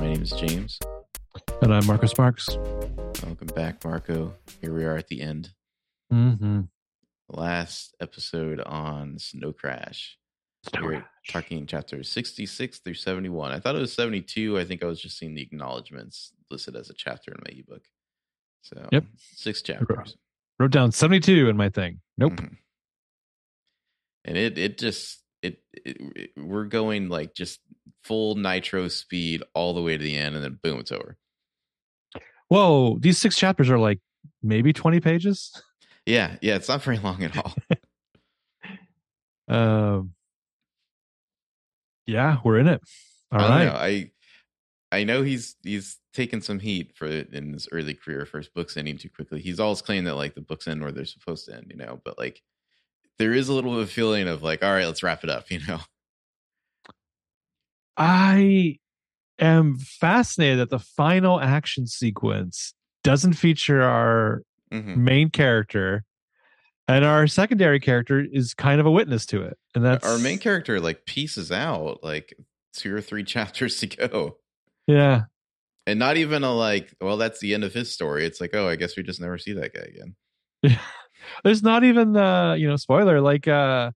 [0.00, 0.78] My name is James.
[1.62, 2.48] And I'm Marcus Marks.
[3.22, 4.34] Welcome back, Marco.
[4.60, 5.50] Here we are at the end.
[6.12, 6.62] Mm-hmm.
[7.28, 10.16] Last episode on Snow Crash.
[10.68, 11.04] Snow We're Crash.
[11.28, 13.52] talking chapters 66 through 71.
[13.52, 14.58] I thought it was 72.
[14.58, 17.84] I think I was just seeing the acknowledgments listed as a chapter in my ebook.
[18.62, 19.04] So, Yep.
[19.18, 20.16] six chapters.
[20.58, 22.00] Wrote down 72 in my thing.
[22.18, 22.32] Nope.
[22.34, 22.56] Mhm.
[24.24, 27.60] And it it just it, it, it- we're going like just
[28.04, 31.16] full nitro speed all the way to the end, and then boom, it's over.
[32.48, 34.00] Whoa, these six chapters are like
[34.42, 35.52] maybe 20 pages.
[36.06, 37.54] Yeah, yeah, it's not very long at all.
[39.48, 40.14] Um,
[42.06, 42.80] yeah, we're in it.
[43.32, 43.64] All I right.
[43.64, 43.72] know.
[43.72, 44.10] I
[44.92, 48.48] I know he's he's taken some heat for it in his early career for his
[48.48, 49.40] books ending too quickly.
[49.40, 52.00] He's always claimed that like the books end where they're supposed to end, you know.
[52.04, 52.40] But like
[53.18, 55.30] there is a little bit of a feeling of like, all right, let's wrap it
[55.30, 55.80] up, you know.
[57.96, 58.76] I
[59.38, 64.42] am fascinated that the final action sequence doesn't feature our
[64.72, 64.96] Mhm.
[64.96, 66.04] main character,
[66.86, 69.58] and our secondary character is kind of a witness to it.
[69.74, 72.34] And that's Our main character like pieces out like
[72.72, 74.38] two or three chapters to go.
[74.86, 75.22] Yeah.
[75.86, 78.24] And not even a like, well, that's the end of his story.
[78.26, 80.14] It's like, oh, I guess we just never see that guy again.
[80.62, 80.78] yeah.
[81.44, 83.90] There's not even the you know spoiler like uh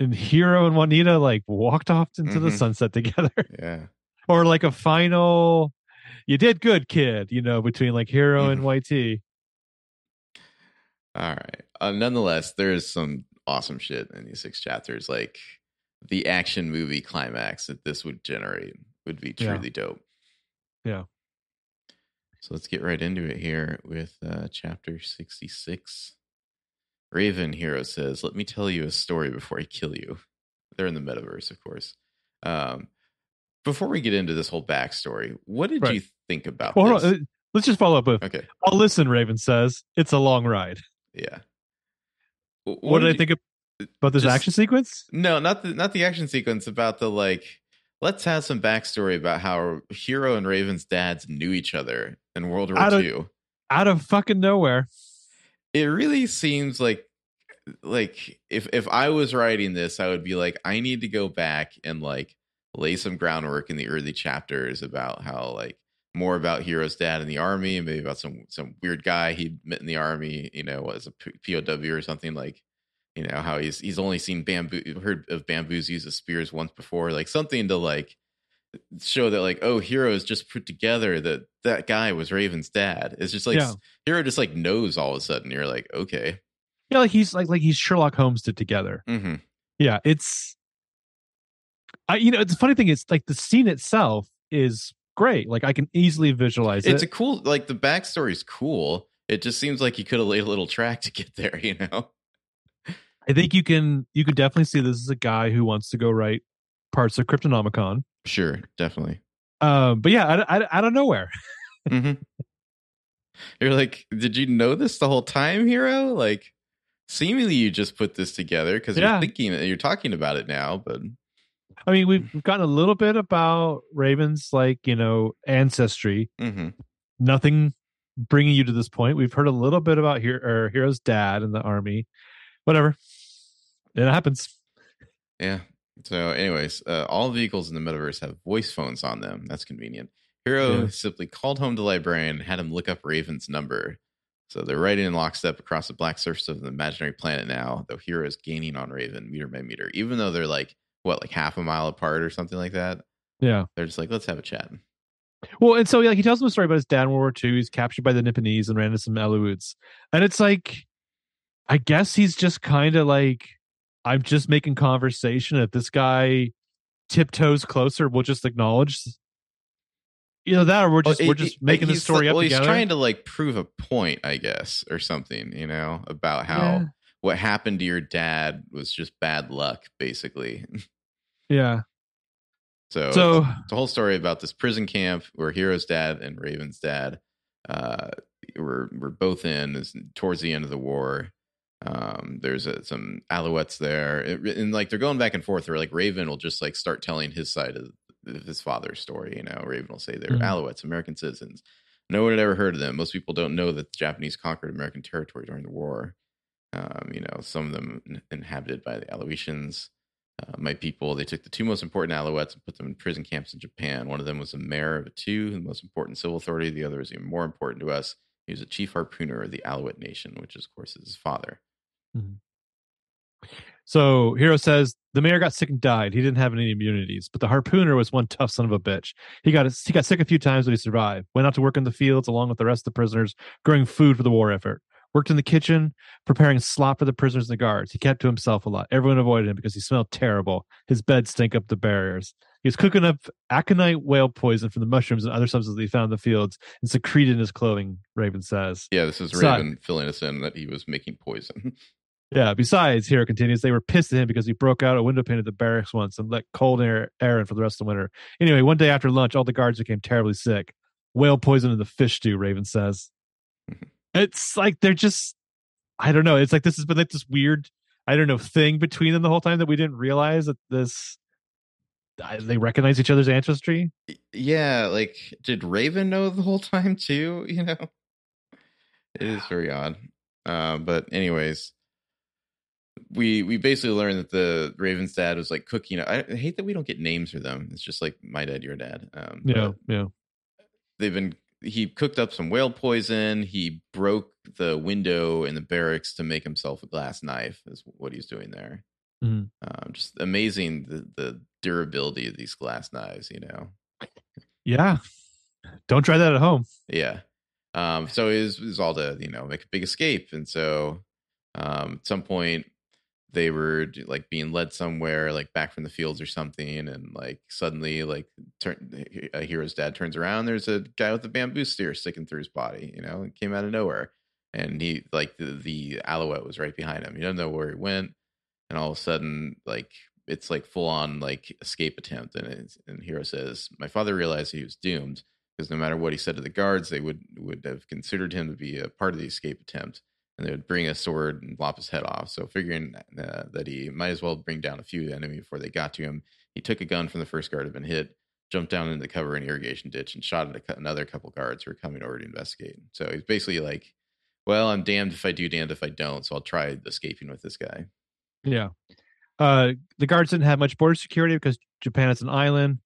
[0.00, 2.58] and Hiro and Juanita like walked off into the Mhm.
[2.58, 3.86] sunset together Yeah.
[4.28, 5.72] or like a final
[6.26, 8.66] you did good kid you know between like Hiro Mm-hmm.
[8.66, 9.20] and YT
[11.14, 11.62] All right.
[11.80, 15.08] Uh, nonetheless, there is some awesome shit in these six chapters.
[15.08, 15.38] Like
[16.08, 18.74] the action movie climax that this would generate
[19.06, 19.54] would be Yeah.
[19.54, 20.00] truly dope.
[20.84, 21.04] Yeah.
[22.40, 26.14] So let's get right into it here with uh, chapter 66.
[27.12, 30.18] Raven Hiro says, Let me tell you a story before I kill you.
[30.76, 31.94] They're in the metaverse, of course.
[32.42, 32.88] Um,
[33.64, 35.94] before we get into this whole backstory, what did Right.
[35.94, 37.04] you think about well, this?
[37.04, 37.16] uh,
[37.54, 38.46] let's just follow up with okay.
[38.64, 40.78] I'll listen Raven says it's a long ride
[41.14, 41.38] Yeah.
[42.66, 43.38] W- what, did I think of-
[44.00, 46.66] about this just- action sequence No, not the not the action sequence.
[46.66, 47.44] About the like.
[48.00, 52.72] Let's have some backstory about how Hiro and Raven's dads knew each other in World
[52.72, 53.26] War don't- II.
[53.70, 54.86] out of fucking nowhere
[55.74, 57.04] It really seems like
[57.82, 61.28] like if if I was writing this, I would be like, I need to go
[61.28, 62.34] back and like
[62.74, 65.78] lay some groundwork in the early chapters about how like
[66.14, 69.58] more about Hiro's dad in the army and maybe about some some weird guy he
[69.64, 72.62] met in the army, you know, was a POW or something like
[73.16, 76.70] you know how he's he's only seen bamboo heard of bamboos use as spears once
[76.72, 78.16] before like something to like
[79.00, 83.16] show that like oh Hiro is just put together that that guy was raven's dad.
[83.18, 83.72] It's just like Yeah.
[84.06, 85.50] Hiro just like knows all of a sudden.
[85.50, 86.38] You're like okay.
[86.90, 89.02] Yeah like he's like like he's Sherlock Holmes did together.
[89.06, 89.36] Hmm
[89.78, 90.56] yeah it's
[92.08, 95.48] i you know the funny thing is like the scene itself is great.
[95.48, 97.06] Like i can easily visualize it's it.
[97.06, 99.08] a cool like the backstory's cool.
[99.28, 101.74] It just seems like you could have laid a little track to get there you
[101.74, 102.10] know?
[103.28, 105.98] I think you can you can definitely see this is a guy who wants to
[105.98, 106.42] go write
[106.92, 109.20] parts of cryptonomicon sure definitely.
[109.60, 111.30] Um but yeah i, I, out of nowhere.
[111.88, 112.12] Hmm
[113.60, 116.06] you're like did you know this the whole time Hiro?
[116.14, 116.46] Like
[117.08, 119.12] seemingly you just put this together because Yeah.
[119.12, 121.00] you're thinking you're talking about it now but
[121.86, 126.30] i mean we've we've gotten a little bit about raven's like you know ancestry.
[126.38, 126.68] Hmm
[127.20, 127.72] nothing
[128.16, 129.16] bringing you to this point.
[129.16, 132.06] We've heard a little bit about Hiro, or Hiro's dad in the army.
[132.64, 132.96] Whatever.
[133.96, 134.48] It happens.
[135.40, 135.60] Yeah.
[136.04, 139.46] So, anyways, uh, all vehicles in the metaverse have voice phones on them.
[139.46, 140.10] That's convenient.
[140.44, 140.86] Hiro Yeah.
[140.88, 143.98] simply called home the librarian and had him look up Raven's number.
[144.48, 147.98] So they're riding in lockstep across the black surface of the imaginary planet now, though
[147.98, 151.58] Hiro is gaining on Raven meter by meter, even though they're like, what, like half
[151.58, 153.02] a mile apart or something like that.
[153.40, 154.70] yeah They're just like, let's have a chat.
[155.60, 157.32] Well, and so like he tells him a story about his dad in World War
[157.50, 157.56] II.
[157.56, 159.74] He's captured by the Nipponese and ran into some Aleuts.
[160.12, 160.86] And it's like,
[161.68, 163.46] I guess he's just kind of like,
[164.08, 165.58] I'm just making conversation.
[165.58, 166.52] If this guy
[167.08, 169.02] tiptoes closer, we'll just acknowledge,
[170.44, 172.42] you know, that or we're just Well, we're just it- making the story up Well,
[172.42, 172.62] together.
[172.62, 176.60] he's trying to like prove a point, I guess, or something, you know, about how
[176.62, 176.84] Yeah.
[177.20, 180.64] what happened to your dad was just bad luck, basically.
[181.48, 181.82] yeah.
[182.90, 186.78] So, So it's a whole story about this prison camp where Hiro's dad and Raven's
[186.78, 187.20] dad
[187.68, 188.08] uh,
[188.56, 191.32] were were both in is towards the end of the war.
[191.86, 195.68] Um, there's uh some Aleuts there, It- and like they're going back and forth.
[195.68, 197.92] Where like Raven will just like start telling his side of,
[198.44, 199.36] his father's story.
[199.36, 200.42] You know, Raven will say they're Mhm.
[200.42, 201.62] Aleuts, American citizens.
[202.10, 202.96] No one had ever heard of them.
[202.96, 206.14] Most people don't know that the Japanese conquered American territory during the war.
[206.72, 209.90] Um, you know, some of them in- inhabited by the Aleutians.
[210.42, 213.24] Uh, my people, they took the two most important Aleuts and put them in prison
[213.24, 214.08] camps in Japan.
[214.08, 216.70] One of them was a mayor of Attu, the most important civil authority.
[216.70, 218.16] The other was even more important to us.
[218.46, 221.60] He was a chief harpooner of the Aleut Nation, which, of course, is his father.
[222.16, 223.48] Mm-hmm.
[223.84, 226.12] So Hiro says the mayor got sick and died.
[226.12, 229.14] He didn't have any immunities, but the harpooner was one tough son of a bitch.
[229.42, 231.26] He got he got sick a few times, but he survived.
[231.34, 233.34] Went out to work in the fields along with the rest of the prisoners,
[233.64, 234.82] growing food for the war effort.
[235.14, 235.94] Worked in the kitchen,
[236.26, 237.92] preparing slop for the prisoners and the guards.
[237.92, 238.88] He kept to himself a lot.
[238.90, 240.66] Everyone avoided him because he smelled terrible.
[240.86, 242.34] His bed stank up the barriers.
[242.62, 243.16] He was cooking up
[243.48, 246.90] aconite whale poison from the mushrooms and other substances he found in the fields and
[246.90, 248.86] secreted in his clothing, Raven says.
[248.90, 251.72] Yeah, this is So- Raven filling us in that he was making poison.
[252.30, 252.54] Yeah.
[252.54, 255.38] Besides, Hiro continues, they were pissed at him because he broke out a window pane
[255.38, 257.88] at the barracks once and let cold air, air in for the rest of the
[257.88, 258.10] winter.
[258.40, 260.74] Anyway, one day after lunch, all the guards became terribly sick.
[261.14, 263.10] Whale poison in the fish stew, Raven says.
[264.14, 265.34] it's like they're just,
[265.98, 266.36] I don't know.
[266.36, 267.68] It's like this has been like this weird,
[268.06, 271.16] I don't know, thing between them the whole time that we didn't realize that this,
[272.40, 273.92] they recognize each other's ancestry.
[274.32, 277.46] yeah, like did Raven know the whole time too?
[277.48, 277.76] You know,
[279.14, 279.96] it is very odd.
[280.44, 281.72] Uh, but anyways,
[283.10, 286.00] we we basically learned that the Raven's dad was like cooking.
[286.00, 287.68] I, hate that we don't get names for them.
[287.72, 289.10] It's just like my dad, your dad.
[289.14, 289.72] Um, Yeah.
[289.86, 290.04] Yeah.
[290.98, 291.34] they've been.
[291.60, 293.42] He cooked up some whale poison.
[293.42, 297.60] He broke the window in the barracks to make himself a glass knife.
[297.66, 298.84] Is what he's doing there.
[299.24, 299.50] Mhm.
[299.62, 303.30] Um, just amazing the the durability of these glass knives.
[303.30, 303.68] You know.
[304.64, 304.98] Yeah.
[305.88, 306.64] Don't try that at home.
[306.88, 307.20] Yeah.
[307.74, 310.28] Um, so it was, it was all to, you know, make a big escape.
[310.32, 311.00] And so
[311.54, 312.66] um, at some point
[313.32, 316.88] they were like being led somewhere, like back from the fields or something.
[316.88, 318.26] And like suddenly, like,
[318.60, 319.04] turn,
[319.34, 320.46] a Hiro's dad turns around.
[320.46, 323.54] There's a guy with a bamboo steer sticking through his body, you know, it came
[323.54, 324.12] out of nowhere.
[324.54, 327.14] And he, like, the, the Aleut was right behind him.
[327.14, 328.12] He doesn't know where he went.
[328.70, 329.92] And all of a sudden, like,
[330.28, 332.34] it's like full on like escape attempt.
[332.34, 335.22] And, and Hiro says, My father realized he was doomed
[335.56, 338.50] because no matter what he said to the guards, they would would have considered him
[338.50, 340.02] to be a part of the escape attempt,
[340.38, 342.30] and they would bring a sword and lop his head off.
[342.30, 345.38] So, figuring uh, that he might as well bring down a few of the enemy
[345.38, 346.22] before they got to him,
[346.54, 348.16] he took a gun from the first guard who had been hit,
[348.50, 351.64] jumped down into the cover an irrigation ditch, and shot at a, another couple guards
[351.64, 352.78] who were coming over to investigate.
[352.92, 353.92] So he's basically like,
[354.46, 357.42] "Well, I'm damned if I do, damned if I don't." So I'll try escaping with
[357.42, 357.86] this guy.
[358.44, 358.70] Yeah.
[359.38, 362.78] Uh, the guards didn't have much border security because Japan is an island,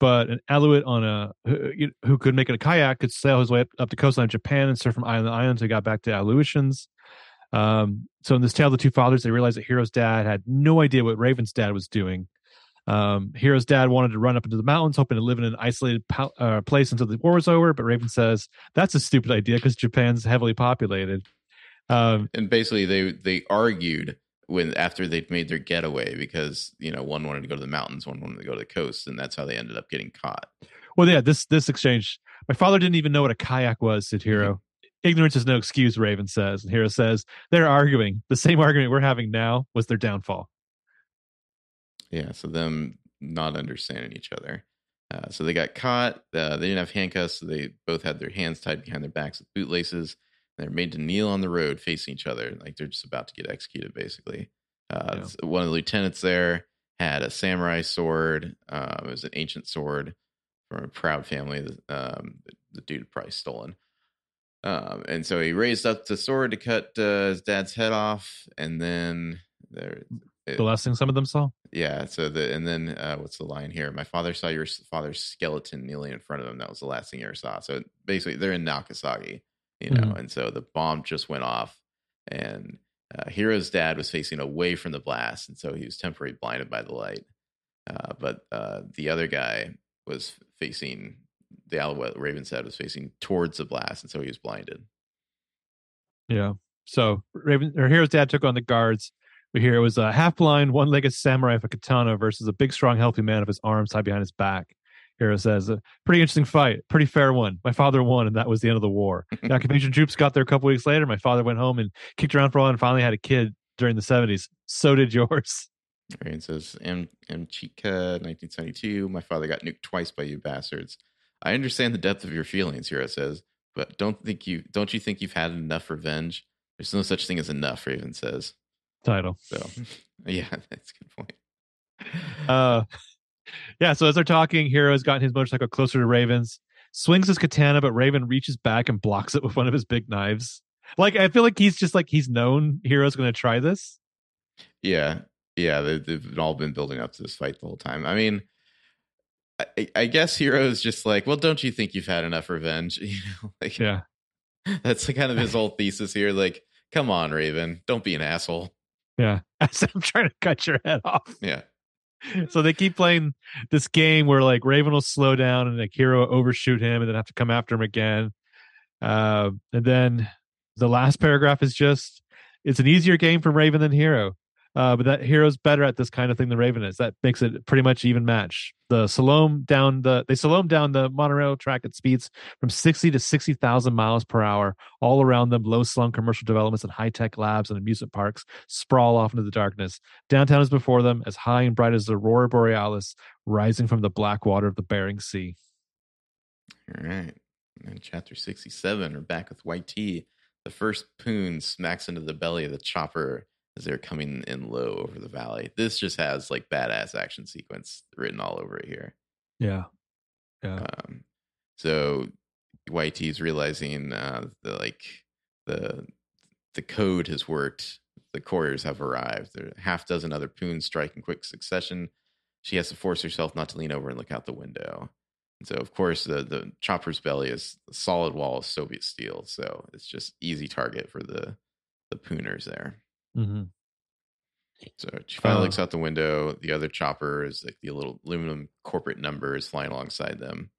[0.00, 3.50] but an Aleut on a who, who could make it a kayak could sail his
[3.50, 5.68] way up, up the coastline of Japan and surf from island to island until he
[5.68, 6.88] got back to Aleutians.
[7.52, 10.42] Um, so in this tale of the two fathers, they realized that Hiro's dad had
[10.46, 12.28] no idea what Raven's dad was doing.
[12.86, 15.56] Um, Hiro's dad wanted to run up into the mountains, hoping to live in an
[15.58, 17.72] isolated po- uh, place until the war was over.
[17.74, 21.26] But Raven says that's a stupid idea because Japan's heavily populated.
[21.90, 24.16] Um, And basically, they they argued
[24.48, 27.66] when after they'd made their getaway because you know one wanted to go to the
[27.66, 30.10] mountains, one wanted to go to the coast, and that's how they ended up getting
[30.10, 30.46] caught.
[30.96, 32.18] Well, yeah, this this exchange.
[32.48, 34.60] My father didn't even know what a kayak was, said Hiro.
[35.04, 36.64] Ignorance is no excuse, Raven says.
[36.64, 38.22] And Hiro says they're arguing.
[38.30, 40.48] The same argument we're having now was their downfall.
[42.10, 44.64] Yeah, so them not understanding each other.
[45.10, 46.22] Uh, so they got caught.
[46.34, 49.38] Uh, they didn't have handcuffs, so they both had their hands tied behind their backs
[49.38, 50.16] with bootlaces.
[50.58, 53.34] They're made to kneel on the road facing each other, like they're just about to
[53.34, 54.50] get executed, basically.
[54.90, 55.46] Uh, Yeah.
[55.48, 56.66] One of the lieutenants there
[56.98, 58.56] had a samurai sword.
[58.68, 60.14] Um, it was an ancient sword
[60.70, 61.60] from a proud family.
[61.88, 63.76] Um, the, the dude had probably stolen.
[64.64, 68.48] Um, and so he raised up the sword to cut uh, his dad's head off,
[68.58, 69.38] and then
[69.70, 70.02] there,
[70.46, 71.50] The last thing some of them saw.
[71.72, 72.06] yeah.
[72.06, 73.92] So the and then uh, what's the line here?
[73.92, 76.58] My father saw your father's skeleton kneeling in front of him.
[76.58, 77.60] That was the last thing he ever saw.
[77.60, 79.42] So basically, they're in Nagasaki,
[79.80, 80.18] you know, Mhm.
[80.18, 81.80] and so the bomb just went off,
[82.28, 82.78] and
[83.14, 86.68] uh, Hiro's dad was facing away from the blast, and so he was temporarily blinded
[86.68, 87.24] by the light.
[87.88, 89.70] Uh, but uh, the other guy
[90.06, 91.16] was facing
[91.68, 94.82] the Aleut Raven's head was facing towards the blast, and so he was blinded.
[96.28, 96.54] Yeah.
[96.84, 99.12] So Raven or Hiro's dad took on the guards.
[99.54, 102.52] We hear it was a half blind, one legged samurai with a katana versus a
[102.52, 104.74] big, strong, healthy man with his arms tied behind his back.
[105.18, 107.58] Hiro says, a pretty interesting fight, pretty fair one.
[107.64, 109.26] My father won, and that was the end of the war.
[109.42, 111.06] The occupation troops got there a couple weeks later.
[111.06, 113.54] My father went home and kicked around for a while and finally had a kid
[113.78, 114.48] during the 70s.
[114.66, 115.68] So did yours.
[116.24, 117.08] Raven says, M.
[117.28, 117.46] M.
[117.50, 119.08] Chica, 1972.
[119.08, 120.98] My father got nuked twice by you bastards.
[121.42, 123.42] I understand the depth of your feelings, Hiro says,
[123.74, 126.44] but don't think you don't you think you've had enough revenge?
[126.76, 128.54] There's no such thing as enough, Raven says.
[129.04, 129.36] Title.
[129.40, 129.64] So
[130.26, 131.32] yeah, that's a good point.
[132.48, 132.82] Uh,
[133.80, 136.60] yeah, so as they're talking, Hiro has gotten his motorcycle closer to Raven's,
[136.92, 140.08] swings his katana, but Raven reaches back and blocks it with one of his big
[140.08, 140.62] knives.
[140.96, 143.98] Like, I feel like he's just like, he's known Hiro's going to try this.
[144.82, 145.20] yeah.
[145.56, 148.06] Yeah, they, they've all been building up to this fight the whole time.
[148.06, 148.42] I mean,
[149.58, 152.98] I, I guess Hiro's just like, well, don't you think you've had enough revenge?
[153.02, 154.02] You know, like Yeah.
[154.84, 156.30] that's kind of his whole thesis here.
[156.30, 156.62] Like,
[156.92, 158.72] come on, Raven, don't be an asshole.
[159.18, 159.40] Yeah.
[159.60, 161.34] I'm trying to cut your head off.
[161.40, 161.62] Yeah,
[162.50, 163.34] So they keep playing
[163.70, 167.14] this game where like Raven will slow down and like Hiro overshoot him and then
[167.14, 168.32] have to come after him again.
[169.00, 170.28] Uh, and then
[170.76, 172.22] the last paragraph is just
[172.64, 174.34] it's an easier game for Raven than Hiro.
[174.74, 176.98] Uh, but that Hiro's better at this kind of thing than Raven is.
[176.98, 178.74] That makes it pretty much even match.
[178.90, 183.18] The slalom down the they slalom down the monorail track at speeds from 60 to
[183.18, 184.76] 60,000 miles per hour.
[185.00, 189.16] All around them, low slung commercial developments and high tech labs and amusement parks sprawl
[189.16, 190.00] off into the darkness.
[190.28, 193.14] Downtown is before them, as high and bright as the Aurora Borealis
[193.46, 195.56] rising from the black water of the Bering Sea.
[196.96, 197.34] all right.
[197.84, 199.94] And chapter sixty-seven, we're back with YT.
[200.64, 203.46] The first poon smacks into the belly of the chopper
[203.78, 205.70] as they're coming in low over the valley.
[205.76, 209.14] This just has like badass action sequence written all over it here.
[209.58, 209.84] Yeah.
[210.62, 210.80] Yeah.
[210.80, 211.24] Um,
[211.76, 212.26] so
[212.90, 215.02] YT's realizing uh, the like
[215.66, 216.06] the
[216.74, 218.00] the code has worked.
[218.34, 219.52] The couriers have arrived.
[219.54, 222.10] There are a half dozen other poons strike in quick succession.
[222.62, 225.08] She has to force herself not to lean over and look out the window.
[225.60, 229.44] And so, of course, the the chopper's belly is a solid wall of Soviet steel,
[229.46, 231.56] so it's just easy target for the
[232.10, 232.98] the pooners there.
[233.34, 233.62] Hmm
[234.96, 235.64] So she finally Uh.
[235.64, 236.52] looks out the window.
[236.60, 240.70] The other chopper is like the little aluminum corporate number is flying alongside them.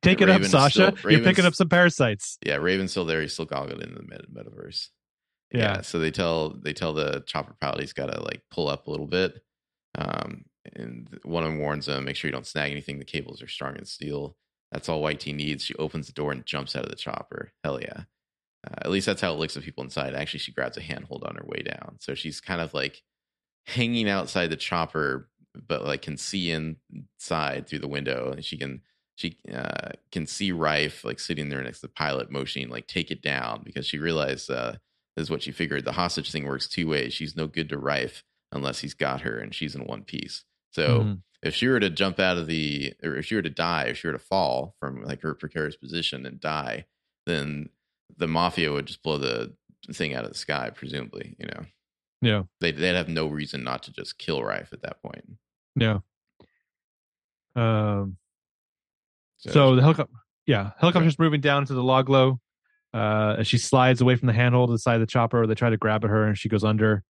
[0.00, 0.96] Take it up, Raven Sasha.
[0.96, 2.38] still- You're picking up some parasites.
[2.44, 3.20] Yeah, Raven's still there.
[3.20, 4.88] He's still goggled in the meta- metaverse.
[5.52, 5.80] Yeah.
[5.82, 8.90] So they tell they tell the chopper pilot he's got to like pull up a
[8.90, 9.42] little bit.
[9.96, 10.44] Um,
[10.76, 12.98] and one of them warns him, make sure you don't snag anything.
[12.98, 14.36] The cables are strong as steel.
[14.70, 15.64] That's all YT needs.
[15.64, 17.52] She opens the door and jumps out of the chopper.
[17.64, 18.04] Hell yeah.
[18.68, 20.14] Uh, at least that's how it looks at people inside.
[20.14, 21.96] Actually, she grabs a handhold on her way down.
[22.00, 23.02] So she's kind of like
[23.66, 25.30] hanging outside the chopper,
[25.66, 28.32] but like can see inside through the window.
[28.32, 28.82] And she can
[29.16, 33.10] she uh, can see Rife like sitting there next to the pilot, motioning like take
[33.10, 34.72] it down because she realized uh,
[35.16, 35.84] this is what she figured.
[35.84, 37.14] The hostage thing works two ways.
[37.14, 38.22] She's no good to Rife
[38.52, 40.44] unless he's got her, and she's in one piece.
[40.72, 41.22] So Mhm.
[41.42, 43.98] if she were to jump out of the, or if she were to die, if
[43.98, 46.86] she were to fall from like her precarious position and die,
[47.26, 47.68] then
[48.16, 49.54] the mafia would just blow the
[49.92, 51.36] thing out of the sky, presumably.
[51.38, 51.64] You know,
[52.22, 52.42] Yeah.
[52.60, 55.24] they'd, they'd have no reason not to just kill Rife at that point.
[55.76, 55.98] Yeah.
[57.56, 58.16] Um,
[59.38, 60.12] so the helicopter,
[60.46, 62.40] yeah, helicopter's moving down to the log low.
[62.94, 65.54] Uh, as she slides away from the handhold to the side of the chopper, they
[65.54, 67.02] try to grab at her and she goes under.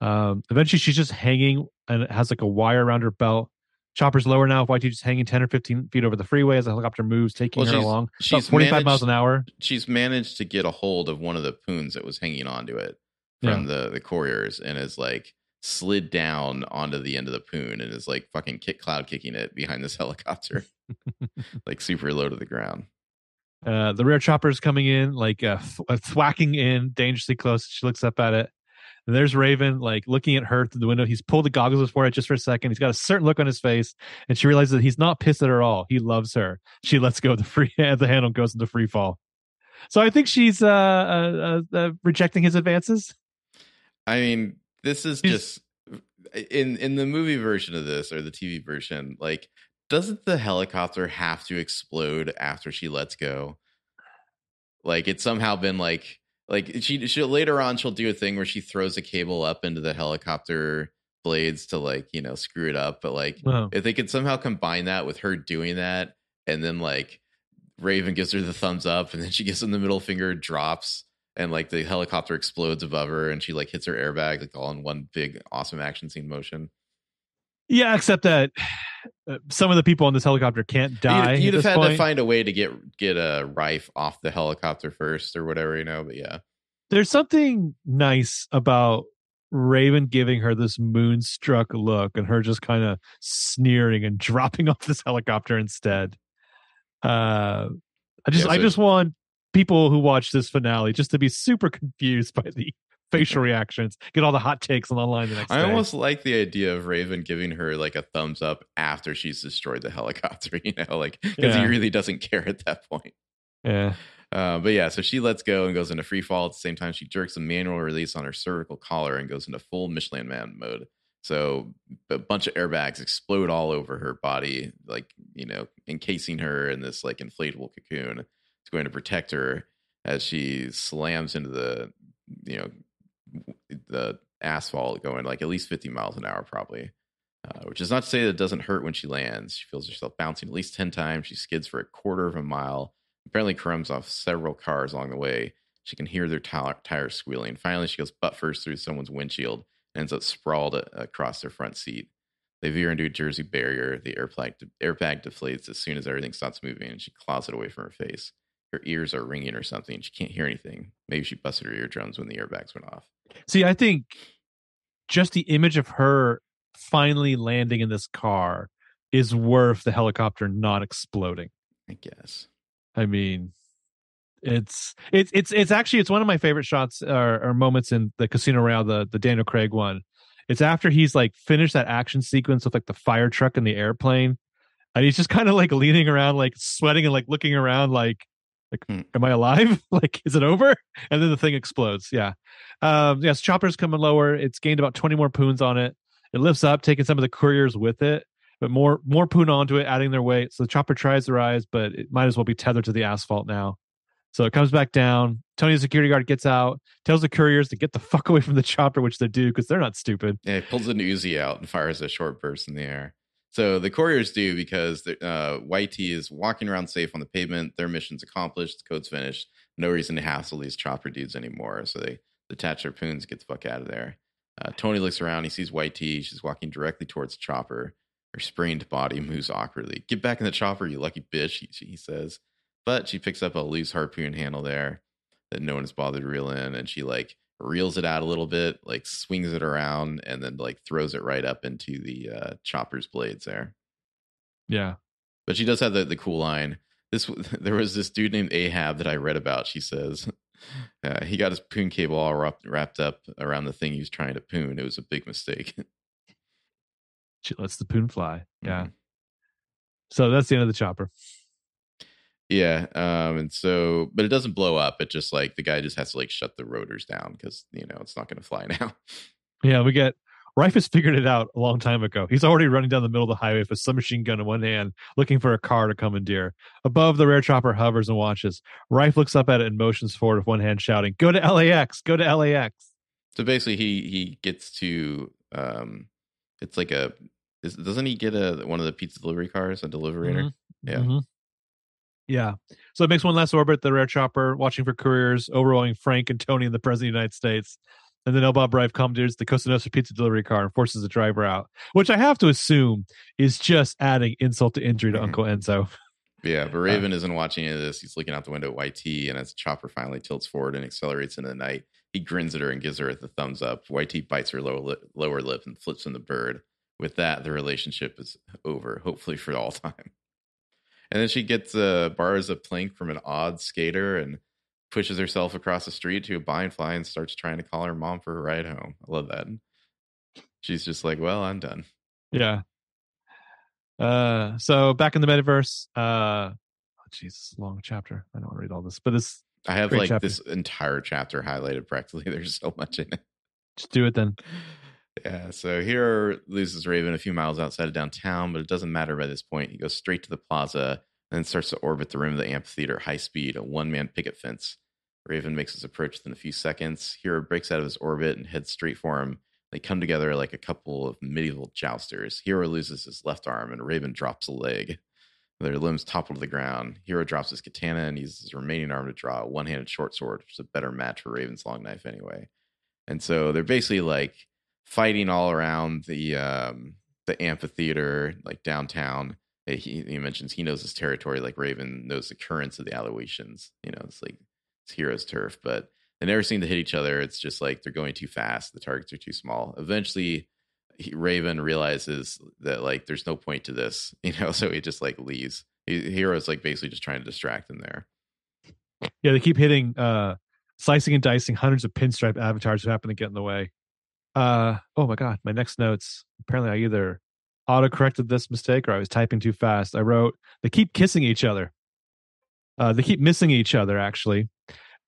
[0.00, 3.50] Um, eventually she's just hanging and it has like a wire around her belt.
[3.96, 4.64] Chopper's lower now.
[4.68, 7.62] YT just hanging 10 or 15 feet over the freeway as the helicopter moves, taking
[7.62, 8.02] Well, her she's- along.
[8.04, 8.12] About
[8.42, 9.44] she's 45 miles an hour.
[9.58, 12.76] she's managed to get a hold of one of the poons that was hanging onto
[12.76, 12.96] it
[13.42, 17.80] from the the couriers and is like slid down onto the end of the poon
[17.80, 20.64] and is like fucking kick cloud kicking it behind this helicopter
[21.66, 22.84] like super low to the ground
[23.64, 27.66] Uh, the rear chopper's coming in, like uh, uh, thwacking in dangerously close.
[27.66, 28.50] She looks up at it.
[29.06, 31.06] And there's Raven, like looking at her through the window.
[31.06, 32.70] He's pulled the goggles for it just for a second.
[32.72, 33.94] He's got a certain look on his face,
[34.28, 35.86] and she realizes that he's not pissed at her all.
[35.88, 36.58] He loves her.
[36.84, 39.18] She lets go of the free hand, the handle, goes into free fall.
[39.90, 43.14] So I think she's uh, uh, uh, uh, rejecting his advances.
[44.06, 45.60] i mean this is She's- just
[46.50, 49.48] in in the movie version of this or the tv version like
[49.88, 53.58] doesn't the helicopter have to explode after she lets go
[54.84, 58.44] like it's somehow been like like she she later on she'll do a thing where
[58.44, 60.92] she throws a cable up into the helicopter
[61.24, 63.68] blades to like you know screw it up but like Oh.
[63.72, 66.14] if they could somehow combine that with her doing that
[66.46, 67.20] and then like
[67.80, 71.04] raven gives her the thumbs up and then she gives him the middle finger drops
[71.36, 74.70] and like the helicopter explodes above her and she like hits her airbag like all
[74.70, 76.70] in one big awesome action scene motion
[77.68, 78.50] Yeah, except that
[79.28, 81.34] uh, some of the people on this helicopter can't die.
[81.34, 81.90] you'd, you'd have had point.
[81.92, 85.76] to find a way to get get a rife off the helicopter first or whatever
[85.76, 86.38] you know but yeah
[86.90, 89.04] there's something nice about
[89.50, 94.80] Raven giving her this moonstruck look and her just kind of sneering and dropping off
[94.80, 96.16] this helicopter instead.
[97.02, 97.68] Uh
[98.26, 99.14] I just Yeah, I just want
[99.52, 102.72] people who watch this finale just to be super confused by the
[103.12, 105.62] facial reactions, get all the hot takes on online the next I day.
[105.64, 109.82] almost like the idea of Raven giving her like a thumbs up after she's destroyed
[109.82, 111.60] the helicopter, you know, like because Yeah.
[111.62, 113.14] he really doesn't care at that point.
[113.64, 113.94] yeah.
[114.32, 116.46] Uh, but yeah, so she lets go and goes into free fall.
[116.46, 119.46] At the same time, she jerks a manual release on her cervical collar and goes
[119.46, 120.86] into full Michelin man mode.
[121.22, 121.72] So
[122.10, 126.80] a bunch of airbags explode all over her body, like you know, encasing her in
[126.80, 128.18] this like inflatable cocoon.
[128.20, 129.68] It's going to protect her
[130.04, 131.92] as she slams into the
[132.44, 132.70] you know
[133.88, 136.90] the asphalt going like at least 50 miles an hour, probably.
[137.46, 139.56] Uh, which is not to say that it doesn't hurt when she lands.
[139.56, 141.26] She feels herself bouncing at least 10 times.
[141.26, 142.92] She skids for a quarter of a mile,
[143.26, 145.54] apparently crumbs off several cars along the way.
[145.84, 147.54] She can hear their t- tires squealing.
[147.54, 149.64] Finally, she goes butt first through someone's windshield
[149.94, 152.08] and ends up sprawled a- across their front seat.
[152.62, 154.00] They veer into a Jersey barrier.
[154.04, 157.68] The airbag, airbag deflates as soon as everything stops moving, and she claws it away
[157.68, 158.32] from her face.
[158.72, 160.00] Her ears are ringing or something.
[160.00, 160.90] She can't hear anything.
[161.08, 163.04] Maybe she busted her eardrums when the airbags went off.
[163.48, 164.04] See, I think
[165.08, 166.40] just the image of her
[166.76, 168.68] finally landing in this car
[169.12, 171.50] is worth the helicopter not exploding.
[171.88, 172.48] I guess.
[172.96, 173.52] I mean,
[174.42, 178.12] it's it's it's it's actually it's one of my favorite shots or, or moments in
[178.18, 180.02] the Casino Royale, the the Daniel Craig one.
[180.48, 183.74] It's after he's like finished that action sequence with like the fire truck and the
[183.74, 184.38] airplane,
[184.94, 188.26] and he's just kind of like leaning around, like sweating and like looking around, like
[188.76, 189.02] like Hmm.
[189.14, 189.82] am I alive?
[189.90, 190.74] like is it over?
[191.10, 192.08] And then the thing explodes.
[192.12, 192.32] Yeah,
[192.82, 193.40] um, yes.
[193.40, 194.34] Chopper's coming lower.
[194.34, 195.96] It's gained about twenty more poons on it.
[196.32, 198.24] It lifts up, taking some of the couriers with it,
[198.60, 200.52] but more more poon onto it, adding their weight.
[200.52, 203.04] So the chopper tries to rise, but it might as well be tethered to the
[203.04, 203.76] asphalt now.
[204.32, 205.42] So it comes back down.
[205.56, 208.54] Tony, the security guard, gets out, tells the couriers to get the fuck away from
[208.54, 210.38] the chopper, which they do because they're not stupid.
[210.44, 213.14] Yeah, he pulls an Uzi out and fires a short burst in the air.
[213.56, 217.72] So the couriers do because the, uh, YT is walking around safe on the pavement.
[217.78, 218.82] Their mission's accomplished.
[218.84, 219.48] The code's finished.
[219.78, 221.86] No reason to hassle these chopper dudes anymore.
[221.86, 222.18] So they
[222.50, 224.18] detach their poons, get the fuck out of there.
[224.60, 225.44] Uh, Tony looks around.
[225.44, 225.96] He sees YT.
[225.96, 227.94] She's walking directly towards the chopper.
[228.34, 230.04] Her sprained body moves awkwardly.
[230.06, 232.40] Get back in the chopper, you lucky bitch, he, he says.
[232.84, 235.00] But she picks up a loose harpoon handle there
[235.50, 236.74] that no one has bothered to reel in.
[236.74, 240.56] And she like reels it out a little bit, like swings it around, and then
[240.56, 243.74] like throws it right up into the uh, chopper's blades there.
[244.68, 244.94] Yeah.
[245.46, 246.78] But she does have the, the cool line.
[247.12, 249.66] This there was this dude named Ahab that I read about.
[249.66, 250.28] She says
[251.04, 254.10] uh, he got his poon cable all wrapped, wrapped up around the thing he was
[254.10, 254.78] trying to poon.
[254.78, 255.74] It was a big mistake.
[257.42, 258.42] She lets the poon fly.
[258.60, 258.86] Yeah.
[258.86, 258.92] Mhm.
[260.10, 261.10] So that's the end of the chopper.
[262.48, 265.00] Yeah, um, and so, but it doesn't blow up.
[265.00, 267.86] It just like the guy just has to like shut the rotors down because you
[267.86, 268.92] know it's not going to fly now.
[269.64, 270.14] Yeah, we get
[270.56, 272.26] Rife has figured it out a long time ago.
[272.30, 274.62] He's already running down the middle of the highway with a submachine gun in one
[274.62, 276.54] hand, looking for a car to commandeer.
[276.84, 278.62] Above, the rare chopper hovers and watches.
[278.88, 282.00] Rife looks up at it and motions forward with one hand, shouting, "Go to LAX!
[282.00, 282.92] Go to LAX!"
[283.36, 286.06] So basically, he he gets to um,
[286.62, 287.12] it's like a
[287.62, 290.52] is, doesn't he get a one of the pizza delivery cars a deliverator?
[290.84, 290.98] Yeah.
[291.00, 291.22] Mhm.
[292.28, 292.54] Yeah.
[292.94, 296.40] So it makes one last orbit, the rare chopper, watching for couriers, overrolling Frank and
[296.40, 297.78] Tony and the President of the United States.
[298.24, 298.52] And then L.
[298.52, 302.10] Bob Rife commandeers the Cosa Nostra pizza delivery car and forces the driver out, which
[302.10, 303.06] I have to assume
[303.38, 305.22] is just adding insult to injury to Mhm.
[305.22, 305.88] Uncle Enzo.
[306.42, 308.00] Yeah, but Raven isn't watching any of this.
[308.00, 310.84] He's looking out the window at YT, and as the chopper finally tilts forward and
[310.84, 313.84] accelerates into the night, he grins at her and gives her the thumbs up.
[313.88, 316.62] YT bites her lower lip, lower lip and flips in the bird.
[316.98, 320.10] With that, the relationship is over, hopefully for all time.
[321.10, 324.38] And then she gets uh, borrows a plank from an odd skater and
[324.90, 327.94] pushes herself across the street to a blind fly and starts trying to call her
[327.94, 328.94] mom for a ride home.
[329.06, 329.46] I love that.
[330.60, 331.84] She's just like, "Well, I'm done."
[332.32, 332.62] Yeah.
[333.98, 338.26] Uh, so back in the metaverse, uh, oh, Jesus, long chapter.
[338.34, 340.26] I don't want to read all this, but this, I have like chapter.
[340.26, 342.24] this entire chapter highlighted practically.
[342.26, 343.20] There's so much in it.
[343.76, 344.36] just do it then.
[345.26, 349.16] Yeah, so Hiro loses Raven a few miles outside of downtown, but it doesn't matter
[349.16, 349.72] by this point.
[349.72, 352.48] He goes straight to the plaza and then starts to orbit the rim of the
[352.48, 354.76] amphitheater at high speed, a one man picket fence.
[355.28, 357.18] Raven makes his approach within a few seconds.
[357.20, 359.40] Hiro breaks out of his orbit and heads straight for him.
[359.72, 362.40] They come together like a couple of medieval jousters.
[362.44, 364.98] Hiro loses his left arm and Raven drops a leg.
[365.58, 367.00] Their limbs topple to the ground.
[367.04, 370.14] Hiro drops his katana and uses his remaining arm to draw a one handed short
[370.14, 372.48] sword, which is a better match for Raven's long knife anyway.
[373.08, 374.34] And so they're basically like
[374.86, 376.94] fighting all around the um
[377.26, 379.36] the amphitheater like downtown.
[379.66, 383.72] He, he mentions he knows his territory like raven knows the currents of the Aleutians
[383.82, 384.38] you know it's like
[384.84, 385.88] it's Hiro's turf but
[386.20, 387.20] they never seem to hit each other.
[387.20, 388.72] It's just like they're going too fast.
[388.72, 389.74] The targets are too small.
[389.76, 390.48] Eventually
[390.98, 395.02] he, raven realizes that like there's no point to this you know so he just
[395.02, 395.64] like leaves.
[395.86, 398.06] He, Hiro's like basically just trying to distract him there.
[399.22, 400.36] Yeah, they keep hitting, uh,
[400.78, 403.72] slicing and dicing hundreds of pinstripe avatars who happen to get in the way.
[404.36, 406.24] Uh, oh my god, my next notes.
[406.40, 407.20] Apparently, I either
[407.66, 409.96] auto corrected this mistake or I was typing too fast.
[409.96, 411.72] I wrote, they keep kissing each other.
[412.78, 414.50] Uh, they keep missing each other, actually.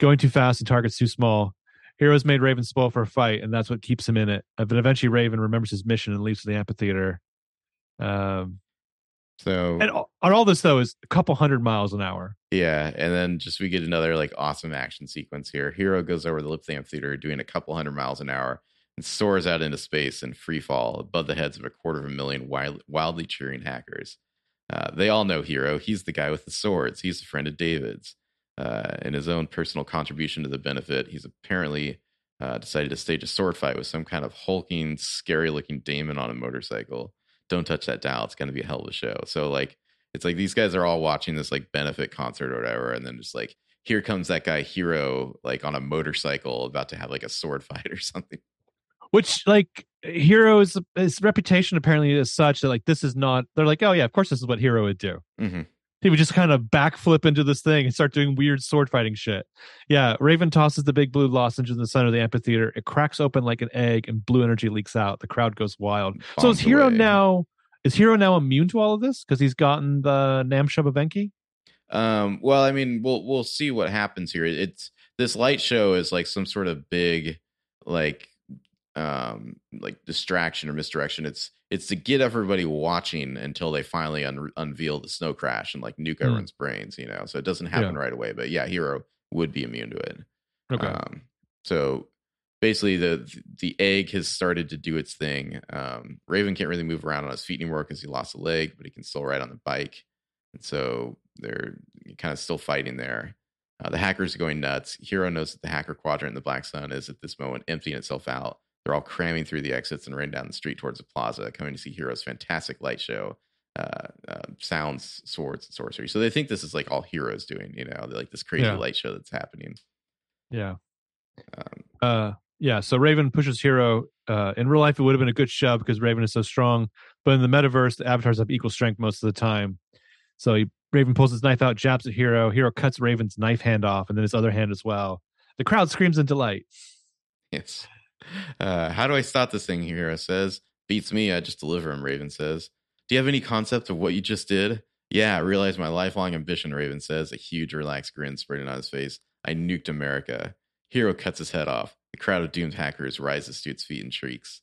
[0.01, 1.53] Going too fast and targets too small.
[2.01, 4.45] Hiro's made Raven spoil for a fight, and that's what keeps him in it.
[4.57, 7.21] Uh, But eventually, Raven remembers his mission and leaves the amphitheater.
[7.99, 8.61] Um,
[9.41, 12.35] so and all, all this, though, is a couple hundred miles an hour.
[12.51, 15.71] Yeah, and then just we get another like awesome action sequence here.
[15.71, 18.63] Hiro goes over the lip of the amphitheater doing a couple hundred miles an hour.
[18.99, 22.07] And soars out into space in free fall above the heads of a quarter of
[22.07, 24.19] a million wild, wildly cheering hackers.
[24.69, 25.79] Uh, they all know Hiro.
[25.79, 27.03] He's the guy with the swords.
[27.03, 28.17] He's a friend of David's.
[28.61, 32.01] Uh, in his own personal contribution to the benefit, he's apparently
[32.41, 36.19] uh, decided to stage a sword fight with some kind of hulking, scary looking daemon
[36.19, 37.15] on a motorcycle.
[37.49, 38.25] Don't touch that dial.
[38.25, 39.15] It's going to be a hell of a show.
[39.27, 39.77] So, like,
[40.13, 43.19] it's like these guys are all watching this like benefit concert or whatever, and then
[43.19, 47.23] just like, here comes that guy Hiro, like on a motorcycle, about to have like
[47.23, 48.41] a sword fight or something.
[49.11, 53.45] Which like Hiro's his reputation apparently is such that like this is not.
[53.57, 55.19] They're like, oh yeah, of course this is what Hiro would do.
[55.41, 55.63] Mm-hmm.
[56.01, 59.17] He would just kind of backflip into this thing and start doing weird sword fighting
[59.17, 59.47] shit.
[59.89, 62.73] Yeah, Raven tosses the big blue lozenge in the center of the amphitheater.
[62.77, 65.19] It cracks open like an egg, and blue energy leaks out.
[65.19, 66.15] The crowd goes wild.
[66.15, 66.97] Bombs so is Hiro away.
[66.97, 67.47] now?
[67.83, 71.33] Is Hero now immune to all of this because he's gotten the Namshub Enki?
[71.91, 74.45] Um, well, I mean, we'll we'll see what happens here.
[74.45, 77.39] It's this light show is like some sort of big,
[77.87, 78.29] like,
[78.99, 81.25] um, like distraction or misdirection.
[81.27, 85.83] It's it's to get everybody watching until they finally un- unveil the snow crash and
[85.83, 86.25] like nuke Hmm.
[86.25, 86.99] everyone's brains.
[86.99, 88.33] You know, so it doesn't happen right away.
[88.33, 90.19] But yeah, Hiro would be immune to it.
[90.73, 90.87] Okay.
[90.87, 91.23] Um,
[91.65, 92.09] so
[92.61, 93.31] basically, the
[93.61, 95.61] the egg has started to do its thing.
[95.71, 98.73] Um, Raven can't really move around on his feet anymore because he lost a leg,
[98.77, 100.05] but he can still ride on the bike,
[100.55, 101.77] and so they're
[102.17, 103.37] kind of still fighting there.
[103.85, 104.97] Uh, the hackers are going nuts.
[105.01, 107.97] Hiro knows that the hacker quadrant in the Black Sun is at this moment emptying
[107.97, 108.59] itself out.
[108.89, 111.75] They're all cramming through the exits and running down the street towards the plaza, coming
[111.75, 113.37] to see Hiro's fantastic light show.
[113.79, 116.09] Uh, uh, sounds, swords, and sorcery.
[116.09, 118.77] So they think this is like all Hiro's doing, you know, like this crazy Yeah.
[118.79, 119.75] light show that's happening.
[120.51, 120.77] yeah.
[121.59, 122.81] Um, Uh, yeah.
[122.81, 124.05] So Raven pushes Hiro.
[124.27, 126.41] Uh, in real life, it would have been a good shove because Raven is so
[126.41, 126.89] strong.
[127.27, 129.79] But in the metaverse, the avatars have equal strength most of the time.
[130.39, 132.49] So he, Raven pulls his knife out, jabs at Hiro.
[132.49, 135.21] Hero cuts Raven's knife hand off, and then his other hand as well.
[135.59, 136.65] The crowd screams in delight.
[137.53, 137.87] Yes.
[138.61, 139.83] Uh, how do I stop this thing?
[139.83, 140.61] Hiro says.
[140.89, 141.33] Beats me.
[141.33, 142.03] I just deliver him.
[142.03, 142.71] Raven says.
[143.09, 144.83] Do you have any concept of what you just did?
[145.11, 146.75] Yeah, I realize my lifelong ambition.
[146.75, 149.19] Raven says, a huge relaxed grin spreading on his face.
[149.47, 150.55] I nuked America.
[150.91, 151.97] Hiro cuts his head off.
[152.13, 154.61] The crowd of doomed hackers rises to its feet and shrieks.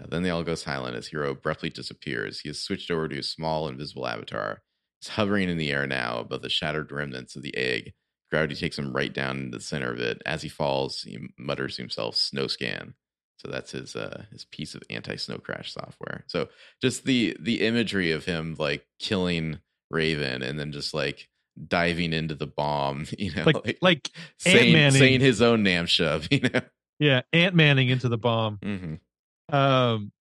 [0.00, 2.40] Uh, then they all go silent as Hiro abruptly disappears.
[2.40, 4.62] He has switched over to a small, invisible avatar.
[5.00, 7.94] He's hovering in the air now above the shattered remnants of the egg.
[8.30, 10.20] Gravity takes him right down into the center of it.
[10.26, 12.94] As he falls, he mutters to himself, "Snow scan."
[13.38, 16.24] So that's his uh, his piece of anti snow crash software.
[16.26, 16.48] So
[16.82, 19.58] just the the imagery of him like killing
[19.90, 21.28] Raven and then just like
[21.68, 24.98] diving into the bomb, you know, Like, like, saying, Ant-Manning.
[24.98, 26.60] saying his own nam-shub, you know.
[26.98, 28.58] yeah, Ant Manning into the bomb.
[28.62, 28.94] hmm
[29.54, 30.12] Um,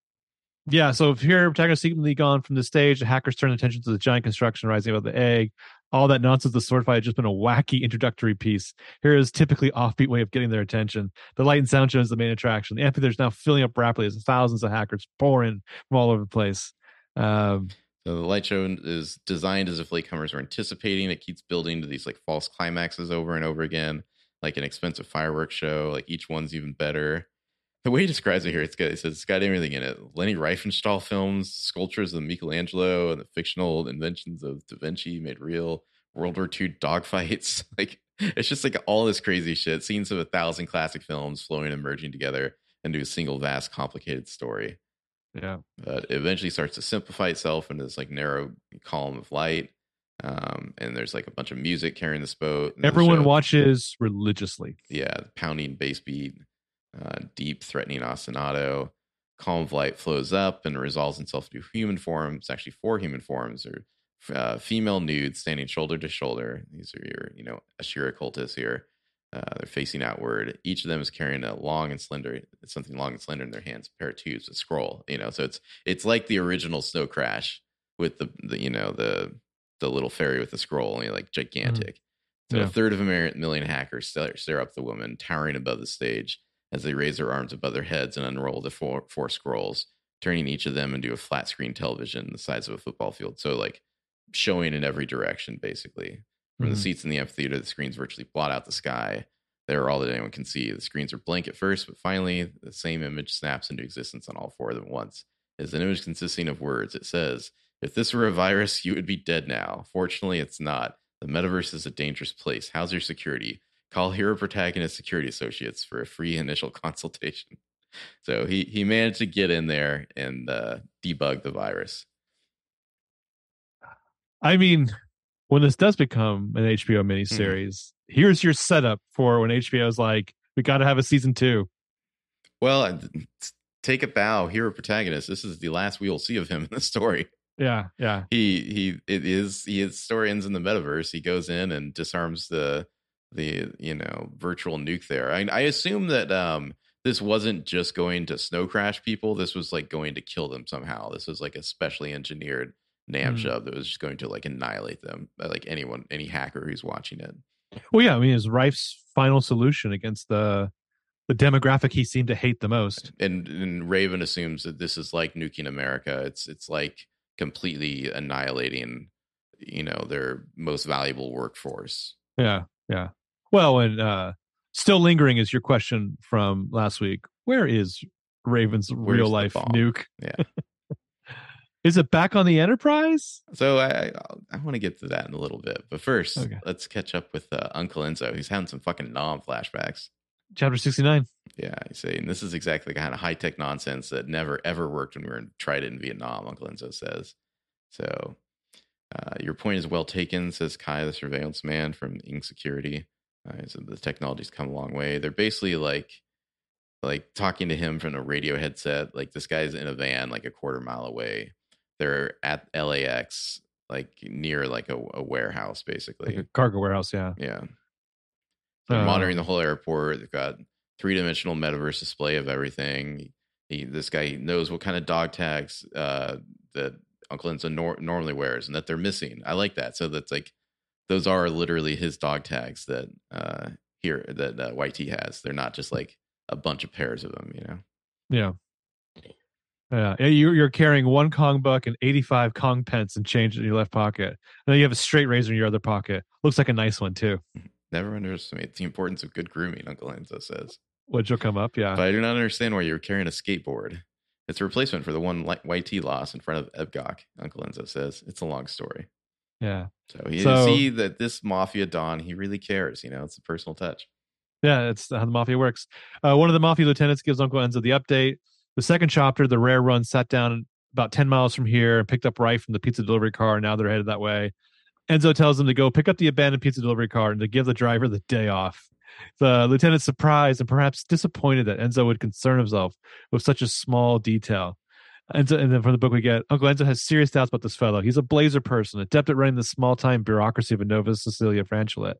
[0.66, 3.90] yeah, so if Hiro Protagonist secretly gone from the stage, the hackers turn attention to
[3.90, 5.52] the giant construction rising above the egg.
[5.94, 8.74] All that nonsense, the sword fight had just been a wacky introductory piece.
[9.00, 11.12] Here is typically offbeat way of getting their attention.
[11.36, 12.76] The light and sound show is the main attraction.
[12.76, 16.10] The amphitheater is now filling up rapidly as thousands of hackers pour in from all
[16.10, 16.72] over the place.
[17.14, 17.68] Um,
[18.04, 21.12] So the light show is designed as if latecomers are anticipating.
[21.12, 24.02] It keeps building to these like false climaxes over and over again,
[24.42, 25.90] like an expensive fireworks show.
[25.92, 27.28] Like each one's even better.
[27.84, 29.98] The way he describes it here, it's got it says it's got everything in it:
[30.14, 35.84] Leni Riefenstahl films, sculptures of Michelangelo, and the fictional inventions of Da Vinci made real.
[36.14, 37.64] World War II dogfights.
[37.76, 39.82] Like it's just like all this crazy shit.
[39.82, 44.28] Scenes of a thousand classic films flowing and merging together into a single vast, complicated
[44.28, 44.78] story
[45.34, 45.58] yeah.
[45.78, 48.52] but it eventually starts to simplify itself into this like narrow
[48.84, 49.70] column of light.
[50.22, 52.74] Um, and there's like a bunch of music carrying this boat.
[52.82, 54.76] Everyone watches religiously.
[54.88, 56.36] yeah, pounding bass beat,
[57.00, 58.90] uh, deep threatening ostinato.
[59.46, 62.48] Of light flows up and resolves itself to human forms.
[62.48, 63.84] Actually, four human forms or
[64.32, 66.64] uh, female nudes standing shoulder to shoulder.
[66.72, 68.86] These are your, you know, Asherah cultists here.
[69.34, 70.58] Uh, they're facing outward.
[70.64, 73.60] Each of them is carrying a long and slender, something long and slender in their
[73.60, 75.04] hands, a pair of tubes, a scroll.
[75.08, 77.60] You know, so it's it's like the original Snow Crash
[77.98, 79.34] with the, the you know the
[79.80, 82.00] the little fairy with the scroll, only like gigantic.
[82.50, 82.64] So Yeah.
[82.64, 85.86] a third of a million million hackers stare, stare up the woman towering above the
[85.86, 86.40] stage
[86.74, 89.86] as they raise their arms above their heads and unroll the four, four scrolls,
[90.20, 93.38] turning each of them into a flat screen television the size of a football field.
[93.38, 93.80] So like
[94.32, 96.24] showing in every direction, basically.
[96.58, 96.82] From the Mhm.
[96.82, 99.26] seats in the amphitheater, the screens virtually blot out the sky.
[99.66, 100.70] They're all that anyone can see.
[100.72, 104.36] The screens are blank at first, but finally the same image snaps into existence on
[104.36, 105.24] all four of them at once.
[105.58, 106.94] It's an image consisting of words.
[106.94, 107.50] It says,
[107.82, 109.84] if this were a virus, you would be dead now.
[109.92, 110.96] Fortunately, it's not.
[111.20, 112.70] The metaverse is a dangerous place.
[112.70, 113.60] How's your security?
[113.94, 117.58] Call Hiro Protagonist Security Associates for a free initial consultation.
[118.22, 122.04] So he he managed to get in there and uh, debug the virus.
[124.42, 124.90] I mean,
[125.46, 127.10] when this does become an HBO Mm-hmm.
[127.12, 131.68] miniseries, here's your setup for when HBO's like, we got to have a season two.
[132.60, 132.98] Well, uh,
[133.84, 135.28] take a bow, Hiro Protagonist.
[135.28, 137.28] This is the last we will see of him in the story.
[137.58, 138.24] Yeah, yeah.
[138.32, 141.12] He he it is he his story ends in the metaverse.
[141.12, 142.88] He goes in and disarms the
[143.34, 145.32] the you know virtual nuke there.
[145.32, 149.34] I, I assume that um this wasn't just going to snow crash people.
[149.34, 151.10] This was like going to kill them somehow.
[151.10, 152.72] This was like a specially engineered
[153.08, 153.38] NAM Mm.
[153.38, 155.28] shove that was just going to like annihilate them.
[155.42, 157.34] uh, Like anyone, any hacker who's watching it.
[157.92, 158.16] Well, yeah.
[158.16, 160.70] I mean, it's Rife's final solution against the
[161.28, 163.12] the demographic he seemed to hate the most.
[163.20, 166.22] And and Raven assumes that this is like nuking America.
[166.24, 169.08] It's it's like completely annihilating,
[169.58, 172.14] you know, their most valuable workforce.
[172.38, 173.08] Yeah, yeah.
[173.54, 174.32] Well, and uh
[174.72, 177.24] still lingering is your question from last week.
[177.44, 178.02] Where is
[178.44, 180.04] Raven's Where's real life nuke?
[180.20, 180.34] Yeah.
[181.84, 183.42] Is it back on the Enterprise?
[183.52, 184.12] So I I,
[184.52, 186.58] I want to get to that in a little bit, but first Okay.
[186.64, 188.34] let's catch up with uh, Uncle Enzo.
[188.34, 190.08] He's having some fucking nom flashbacks.
[190.54, 191.26] Chapter sixty nine.
[191.58, 194.60] Yeah, I say, and this is exactly the kind of high tech nonsense that never
[194.64, 196.46] ever worked when we were in, tried it in Vietnam.
[196.46, 197.34] Uncle Enzo says.
[197.90, 198.36] So,
[199.14, 203.06] uh, your point is well taken, says Kai, the surveillance man from Ng Security.
[203.48, 205.18] Uh, so the technology's come a long way.
[205.18, 206.10] They're basically like,
[207.02, 209.14] like talking to him from a radio headset.
[209.14, 211.52] Like this guy's in a van, like a quarter mile away.
[211.98, 216.34] They're at LAX, like near like a, a warehouse, basically.
[216.36, 217.34] Like a cargo warehouse, yeah.
[217.36, 217.60] Yeah.
[218.88, 220.20] They're Uh, monitoring the whole airport.
[220.20, 220.56] They've got
[220.98, 223.32] three dimensional metaverse display of everything.
[223.68, 226.36] He, this guy knows what kind of dog tags uh,
[226.74, 226.94] that
[227.30, 229.42] Uncle Enzo nor- normally wears and that they're missing.
[229.44, 229.96] I like that.
[229.96, 230.52] So that's like
[231.08, 235.40] those are literally his dog tags that uh, here that uh, YT has.
[235.42, 236.16] They're not just like
[236.48, 237.52] a bunch of pairs of them.
[237.54, 237.78] You know.
[238.30, 238.52] Yeah.
[239.90, 243.64] Yeah, yeah, you're you're carrying one Kong buck and 85 Kong pence and change in
[243.64, 244.28] your left pocket.
[244.28, 246.24] And then you have a straight razor in your other pocket.
[246.42, 247.38] Looks like a nice one too.
[247.92, 249.84] Never underestimate the importance of good grooming.
[249.86, 250.78] Uncle Enzo says.
[251.06, 251.94] Which will come up, yeah.
[251.94, 254.00] But I do not understand why you're carrying a skateboard.
[254.48, 258.24] It's a replacement for the one YT lost in front of Ebgok, Uncle Enzo says.
[258.26, 259.06] It's a long story.
[259.60, 259.86] Yeah.
[260.10, 263.02] So you So- see that this Mafia Don, he really cares.
[263.04, 264.06] You know, it's a personal touch.
[264.62, 265.86] Yeah, it's how the mafia works.
[266.22, 268.36] Uh, one of the mafia lieutenants gives Uncle Enzo the update.
[268.76, 272.24] The second chopper, the rare run, sat down about 10 miles from here and picked
[272.24, 273.60] up Rife from the pizza delivery car.
[273.60, 274.52] Now they're headed that way.
[275.10, 277.66] Enzo tells them to go pick up the abandoned pizza delivery car and to give
[277.66, 278.88] the driver the day off.
[279.38, 282.94] The lieutenant's surprised and perhaps disappointed that Enzo would concern himself
[283.30, 284.78] with such a small detail.
[285.32, 287.76] Enzo, and then from the book we get Uncle Enzo has serious doubts about this
[287.76, 288.02] fellow.
[288.02, 291.64] He's a blazer person, adept at running the small time bureaucracy of a Nova Sicilia
[291.64, 292.16] franchulate,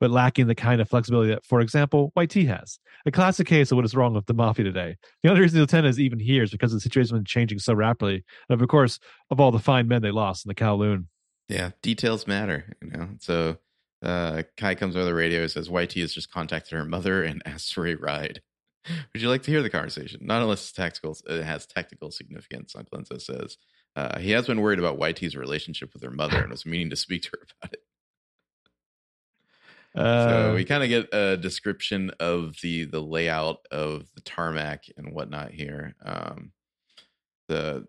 [0.00, 2.80] but lacking the kind of flexibility that, for example, YT has.
[3.06, 4.96] A classic case of what is wrong with the mafia today.
[5.22, 7.60] The only reason the lieutenant is even here is because the situation has been changing
[7.60, 8.98] so rapidly, and of course,
[9.30, 11.06] of all the fine men they lost in the Kowloon.
[11.48, 13.08] Yeah, details matter, you know.
[13.20, 13.58] So
[14.02, 17.42] uh Kai comes over the radio and says YT has just contacted her mother and
[17.46, 18.42] asked for a ride.
[19.12, 20.20] Would you like to hear the conversation?
[20.22, 23.56] Not unless it's tactical, it has tactical significance, Uncle Enzo says.
[23.96, 26.96] Uh, he has been worried about YT's relationship with her mother and was meaning to
[26.96, 27.82] speak to her about it.
[29.94, 34.84] Uh, so we kind of get a description of the the layout of the tarmac
[34.96, 35.96] and whatnot here.
[36.04, 36.52] Um,
[37.48, 37.86] the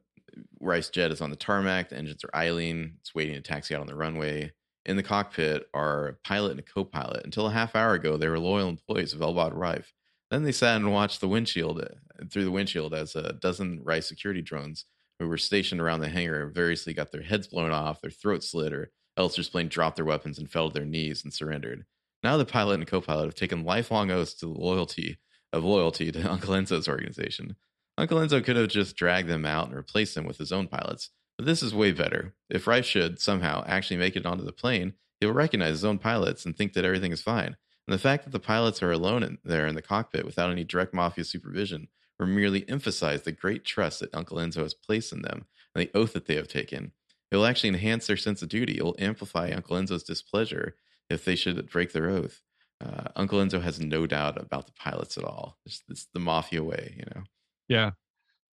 [0.60, 1.90] Rife jet is on the tarmac.
[1.90, 2.94] The engines are idling.
[3.00, 4.52] It's waiting to taxi out on the runway.
[4.86, 7.26] In the cockpit are a pilot and a co-pilot.
[7.26, 9.34] Until a half hour ago, they were loyal employees of L.
[9.34, 9.94] Bob Rife.
[10.32, 14.06] Then they sat and watched the windshield uh, through the windshield as a dozen Rife
[14.06, 14.86] security drones
[15.20, 18.74] who were stationed around the hangar variously got their heads blown off, their throats slit,
[18.74, 21.86] or else plain dropped their weapons and fell to their knees and surrendered.
[22.24, 25.18] Now the pilot and co-pilot have taken lifelong oaths to the loyalty
[25.52, 27.56] of loyalty to Uncle Enzo's organization.
[27.98, 31.10] Uncle Enzo could have just dragged them out and replaced them with his own pilots,
[31.38, 32.34] but this is way better.
[32.50, 35.98] If Rife should somehow actually make it onto the plane, he will recognize his own
[35.98, 37.58] pilots and think that everything is fine.
[37.90, 40.64] And the fact that the pilots are alone in, there in the cockpit without any
[40.64, 41.88] direct mafia supervision
[42.20, 45.98] will merely emphasize the great trust that Uncle Enzo has placed in them and the
[45.98, 46.92] oath that they have taken.
[47.32, 48.78] It will actually enhance their sense of duty.
[48.78, 50.76] It will amplify Uncle Enzo's displeasure
[51.10, 52.44] if they should break their oath.
[52.80, 55.58] Uh, Uncle Enzo has no doubt about the pilots at all.
[55.66, 57.24] It's, it's the mafia way, you know.
[57.70, 57.92] Yeah.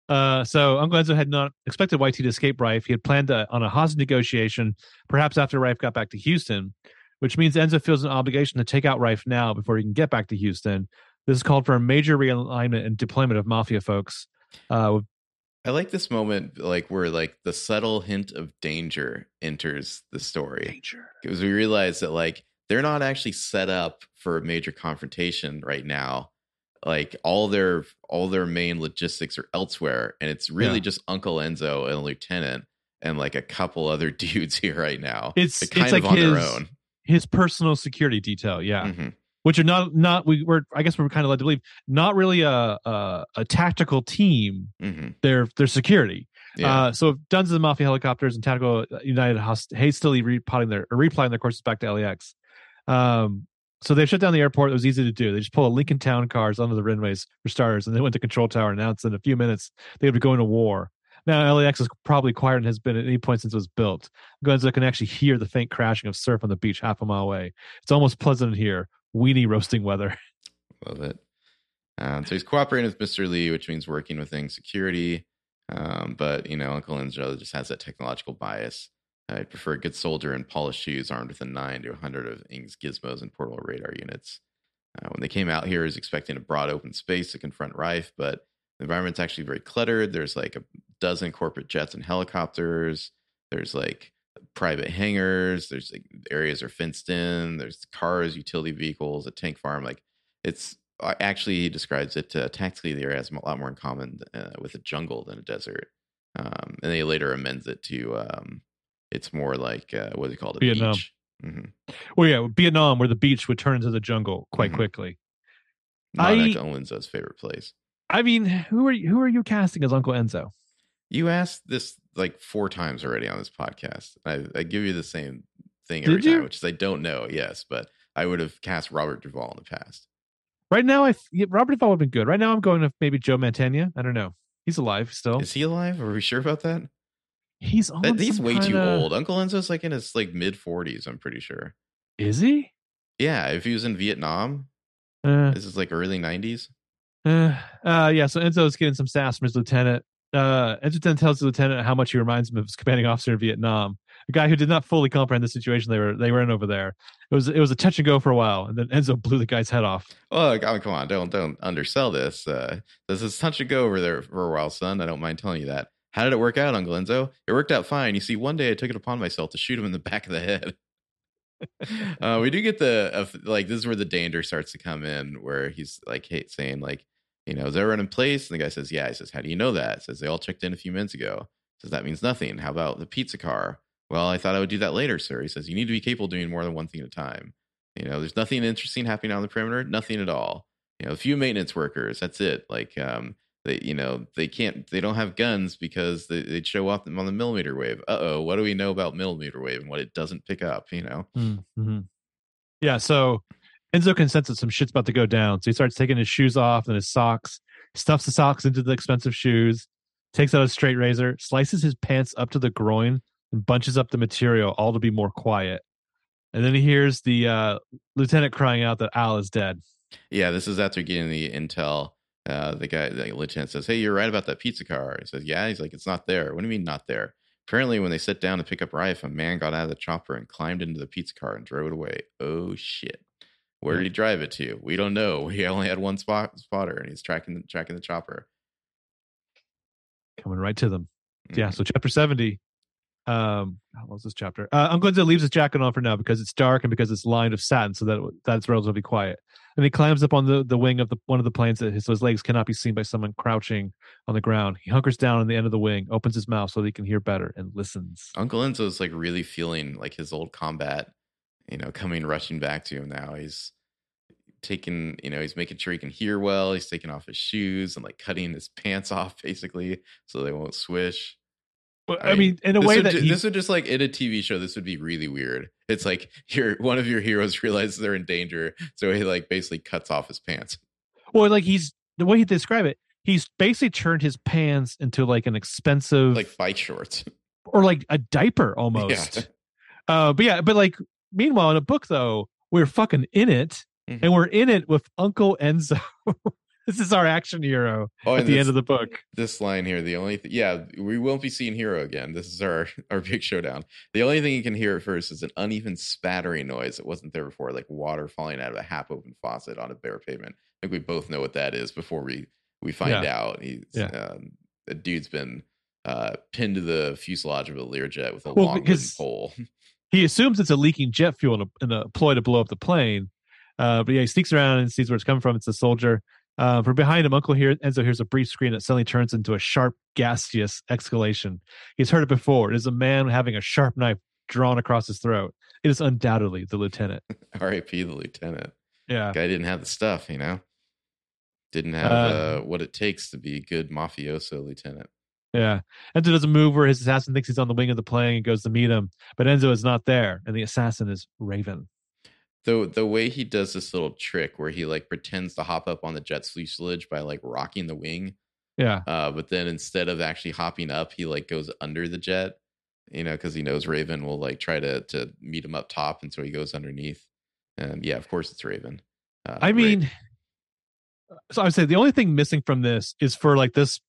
[0.09, 2.87] Uh, so Uncle Enzo had not expected YT to escape Rife.
[2.87, 4.77] He had planned a, on a hostage negotiation,
[5.11, 6.73] perhaps after Rife got back to Houston,
[7.21, 10.11] which means Enzo feels an obligation to take out Rife now before he can get
[10.11, 10.89] back to Houston.
[11.27, 14.27] This is called for a major realignment and deployment of mafia folks.
[14.71, 15.01] Uh,
[15.65, 20.81] I like this moment, like where like the subtle hint of danger enters the story
[21.23, 25.85] because we realize that like they're not actually set up for a major confrontation right
[25.85, 26.31] now.
[26.85, 30.81] Like all their all their main logistics are elsewhere, and it's really Yeah.
[30.81, 32.65] just Uncle Enzo and a lieutenant
[33.03, 35.33] and like a couple other dudes here right now.
[35.35, 36.69] It's They're kind it's like of on his their own.
[37.07, 38.61] His personal security detail.
[38.63, 39.15] Yeah, Mhm.
[39.43, 41.61] which are not not we were I guess we are kind of led to believe
[41.89, 42.51] not really a
[42.85, 44.69] a, a tactical team.
[44.81, 46.29] hmm They're they're security.
[46.57, 46.75] Yeah.
[46.85, 51.31] Uh, so dozens of mafia helicopters and tactical United host- hastily repotting their or replying
[51.31, 52.35] their courses back to LAX.
[52.89, 53.47] Um,
[53.83, 54.71] so they shut down the airport.
[54.71, 55.33] It was easy to do.
[55.33, 58.15] They just pulled a Lincoln Town cars onto the runways for starters, and they went
[58.15, 60.91] to control tower and announced in a few minutes they would be going to war.
[61.27, 64.11] Now LAX is probably quieter than has been at any point since it was built.
[64.45, 67.25] Gonzo can actually hear the faint crashing of surf on the beach half a mile
[67.25, 67.53] away.
[67.83, 68.89] It's almost pleasant here.
[69.15, 70.17] Weenie roasting weather.
[70.87, 71.19] Love it.
[71.99, 73.29] Um, so he's cooperating with Mr.
[73.29, 75.27] Lee, which means working within security.
[75.69, 78.91] Um, but you know, Uncle Enzo just has that technological bias.
[79.29, 82.29] I prefer a good soldier in polished shoes, armed with a nine to a hundred
[82.29, 84.41] of Ng's gizmos and portable radar units.
[84.97, 87.75] Uh, when they came out here, he was expecting a broad open space to confront
[87.75, 88.47] Rife, but
[88.79, 90.13] the environment's actually very cluttered.
[90.13, 90.65] There's like a
[91.01, 93.11] dozen corporate jets and helicopters.
[93.51, 94.13] There's like
[94.55, 95.69] private hangars.
[95.69, 97.57] There's like areas are fenced in.
[97.59, 99.85] There's cars, utility vehicles, a tank farm.
[99.85, 100.03] Like
[100.45, 100.77] it's
[101.21, 102.93] actually he describes it uh, tactically.
[102.93, 105.89] The area has a lot more in common uh, with a jungle than a desert.
[106.39, 108.61] Um, and they later amends it to um,
[109.11, 110.61] it's more like uh, what do they call it?
[110.61, 110.93] Vietnam.
[110.93, 111.13] beach.
[111.43, 111.61] hmm
[112.17, 114.77] Well, yeah, Vietnam, where the beach would turn into the jungle quite Mhm.
[114.77, 115.19] quickly.
[116.13, 117.73] Not I- Enzo's favorite place.
[118.09, 120.51] I mean, who are you, who are you casting as Uncle Enzo?
[121.11, 124.17] You asked this like four times already on this podcast.
[124.25, 125.45] I, I give you the same
[125.89, 127.27] thing every time, which is I don't know.
[127.31, 130.07] Yes, but I would have cast Robert Duvall in the past.
[130.71, 132.27] Right now, I yeah, Robert Duvall would have been good.
[132.29, 133.93] Right now, I'm going with maybe Joe Mantegna.
[133.97, 134.35] I don't know.
[134.65, 135.41] He's alive still.
[135.41, 136.01] Is he alive?
[136.01, 136.83] Are we sure about that?
[137.59, 139.13] he's on That- he's way too kinda- old.
[139.15, 141.07] Uncle Enzo's like in his like mid forties.
[141.07, 141.75] I'm pretty sure.
[142.19, 142.73] Is he?
[143.19, 144.69] Yeah, if he was in Vietnam,
[145.25, 146.69] Uh, this is like early '90s.
[147.27, 148.27] Uh, uh, yeah.
[148.27, 150.05] So Enzo's getting some sass from his lieutenant.
[150.33, 153.33] Uh, Enzo then tells the lieutenant how much he reminds him of his commanding officer
[153.33, 153.97] in Vietnam,
[154.29, 156.67] a guy who did not fully comprehend the situation they were they were in over
[156.67, 156.95] there.
[157.31, 159.39] It was it was a touch and go for a while, and then Enzo blew
[159.39, 160.07] the guy's head off.
[160.31, 162.47] Oh, I mean, come on, don't don't undersell this.
[162.47, 165.01] Uh, this is touch and go over there for a while, son.
[165.01, 165.89] I don't mind telling you that.
[166.11, 167.31] How did it work out, Uncle Enzo?
[167.47, 168.15] It worked out fine.
[168.15, 170.27] You see, one day I took it upon myself to shoot him in the back
[170.27, 170.75] of the head.
[172.21, 175.05] uh, we do get the uh, like this is where the danger starts to come
[175.05, 177.05] in, where he's like hey, saying like,
[177.47, 178.51] you know, is everyone in place?
[178.51, 179.09] And the guy says, yeah.
[179.09, 180.03] He says, how do you know that?
[180.03, 181.49] says they all checked in a few minutes ago.
[181.79, 182.59] says that means nothing.
[182.59, 183.81] How about the pizza car?
[184.11, 185.43] Well, I thought I would do that later, sir.
[185.43, 187.11] He says you need to be capable of doing more than one thing at a
[187.11, 187.55] time.
[187.97, 190.67] You know, there's nothing interesting happening on the perimeter, nothing at all.
[191.01, 192.65] You know, a few maintenance workers, that's it.
[192.69, 196.89] Like, um, they, you know, they can't, they don't have guns because they, they'd show
[196.89, 198.01] up on the millimeter wave.
[198.07, 200.87] Uh oh, what do we know about millimeter wave and what it doesn't pick up?
[200.93, 202.01] You know, Mm-hmm.
[202.81, 203.43] Yeah, so
[203.97, 205.63] Enzo can sense that some shit's about to go down.
[205.63, 207.61] So he starts taking his shoes off and his socks,
[207.95, 209.89] stuffs the socks into the expensive shoes,
[210.35, 214.11] takes out a straight razor, slices his pants up to the groin, and bunches up
[214.11, 215.83] the material, all to be more quiet.
[216.53, 217.79] And then he hears the uh,
[218.17, 219.81] lieutenant crying out that Al is dead.
[220.31, 222.11] yeah, this is after getting the intel.
[222.49, 225.17] Uh, the guy, the lieutenant says, Hey, you're right about that pizza car.
[225.19, 225.67] He says, Yeah.
[225.69, 226.55] He's like, It's not there.
[226.55, 227.35] What do you mean, not there?
[227.67, 229.97] Apparently, when they sit down to pick up Rife, a man got out of the
[229.97, 232.21] chopper and climbed into the pizza car and drove it away.
[232.39, 233.21] Oh, shit.
[233.81, 234.79] Where did he drive it to?
[234.83, 235.49] We don't know.
[235.57, 238.47] He only had one spot spotter and he's tracking tracking the chopper.
[240.43, 241.09] Coming right to them.
[241.55, 241.75] Yeah, Mhm.
[241.75, 242.61] so chapter 70.
[243.29, 244.69] Um, what was this chapter?
[244.71, 247.25] Uh, Uncle Enzo leaves his jacket on for now because it's dark and because it's
[247.27, 249.41] lined of satin, so that that's relatively quiet.
[249.77, 251.93] And he climbs up on the, the wing of the one of the planes that
[251.93, 253.93] his, so his legs cannot be seen by someone crouching
[254.29, 254.77] on the ground.
[254.81, 256.93] He hunkers down on the end of the wing, opens his mouth so that he
[256.93, 258.31] can hear better, and listens.
[258.37, 261.09] Uncle Enzo's like really feeling like his old combat,
[261.71, 263.35] you know, coming rushing back to him now.
[263.35, 263.73] He's
[264.63, 266.73] taking, you know, he's making sure he can hear well.
[266.73, 270.75] He's taking off his shoes and like cutting his pants off basically so they won't
[270.75, 271.37] swish.
[272.09, 274.01] Well, I I mean, in a way that ju- he, this would just like in
[274.01, 275.69] a TV show, this would be really weird.
[275.89, 279.79] It's like your one of your heroes realizes they're in danger, so he like basically
[279.81, 280.79] cuts off his pants.
[281.33, 285.47] well, like he's the way he describe it, he's basically turned his pants into like
[285.49, 287.25] an expensive, Like fight shorts.
[287.67, 289.49] or like a diaper almost.
[290.07, 290.97] Uh, but yeah, but like
[291.33, 294.19] meanwhile in a book though, we're fucking in it, Mhm.
[294.23, 296.01] and we're in it with Uncle Enzo.
[296.87, 299.25] this is our action hero Oh, at the this, end of the book.
[299.35, 302.33] this line here, the only th- yeah, we won't be seeing Hiro again.
[302.33, 303.85] This is our our big showdown.
[304.15, 307.33] The only thing you can hear at first is an uneven spattering noise that wasn't
[307.33, 310.55] there before, like water falling out of a half open faucet on a bare pavement.
[310.83, 312.47] I think we both know what that is before we
[312.83, 313.63] we find out.
[313.63, 314.07] He's Yeah.
[314.09, 314.53] um,
[314.87, 315.63] the dude's been
[316.05, 318.85] uh, pinned to the fuselage of a Learjet with a Well, long
[319.19, 319.53] pole.
[320.17, 322.69] He assumes it's a leaking jet fuel in a, in a ploy to blow up
[322.69, 323.29] the plane.
[323.79, 325.57] Uh, but yeah, he sneaks around and sees where it's coming from.
[325.57, 326.23] It's a soldier.
[326.57, 329.53] Uh, from behind him, Uncle here, Enzo hears a brief scream that suddenly turns into
[329.53, 331.61] a sharp, gaseous exhalation.
[331.99, 332.73] He's heard it before.
[332.73, 334.17] It is a man having a sharp knife
[334.49, 335.55] drawn across his throat.
[335.85, 337.23] It is undoubtedly the lieutenant.
[337.61, 338.03] R.I.P.
[338.05, 338.73] the lieutenant.
[339.09, 339.33] Yeah.
[339.35, 340.61] Guy didn't have the stuff, you know.
[341.73, 345.11] Didn't have Uh, uh, what it takes to be a good mafioso lieutenant.
[345.57, 345.81] Yeah.
[346.17, 348.37] Enzo does a move where his assassin thinks he's on the wing of the plane
[348.37, 351.89] and goes to meet him, but Enzo is not there, and the assassin is Raven.
[352.65, 356.05] The the way he does this little trick where he like pretends to hop up
[356.05, 358.35] on the jet's fuselage by like rocking the wing,
[358.77, 359.03] Yeah.
[359.07, 362.55] uh, but then instead of actually hopping up, he like goes under the jet,
[363.13, 366.23] you know, because he knows Raven will like try to to meet him up top,
[366.25, 367.25] and so he goes underneath.
[367.79, 369.01] And yeah, of course it's Raven.
[369.49, 370.11] Uh, I mean,
[371.53, 374.01] so I would say the only thing missing from this is for like this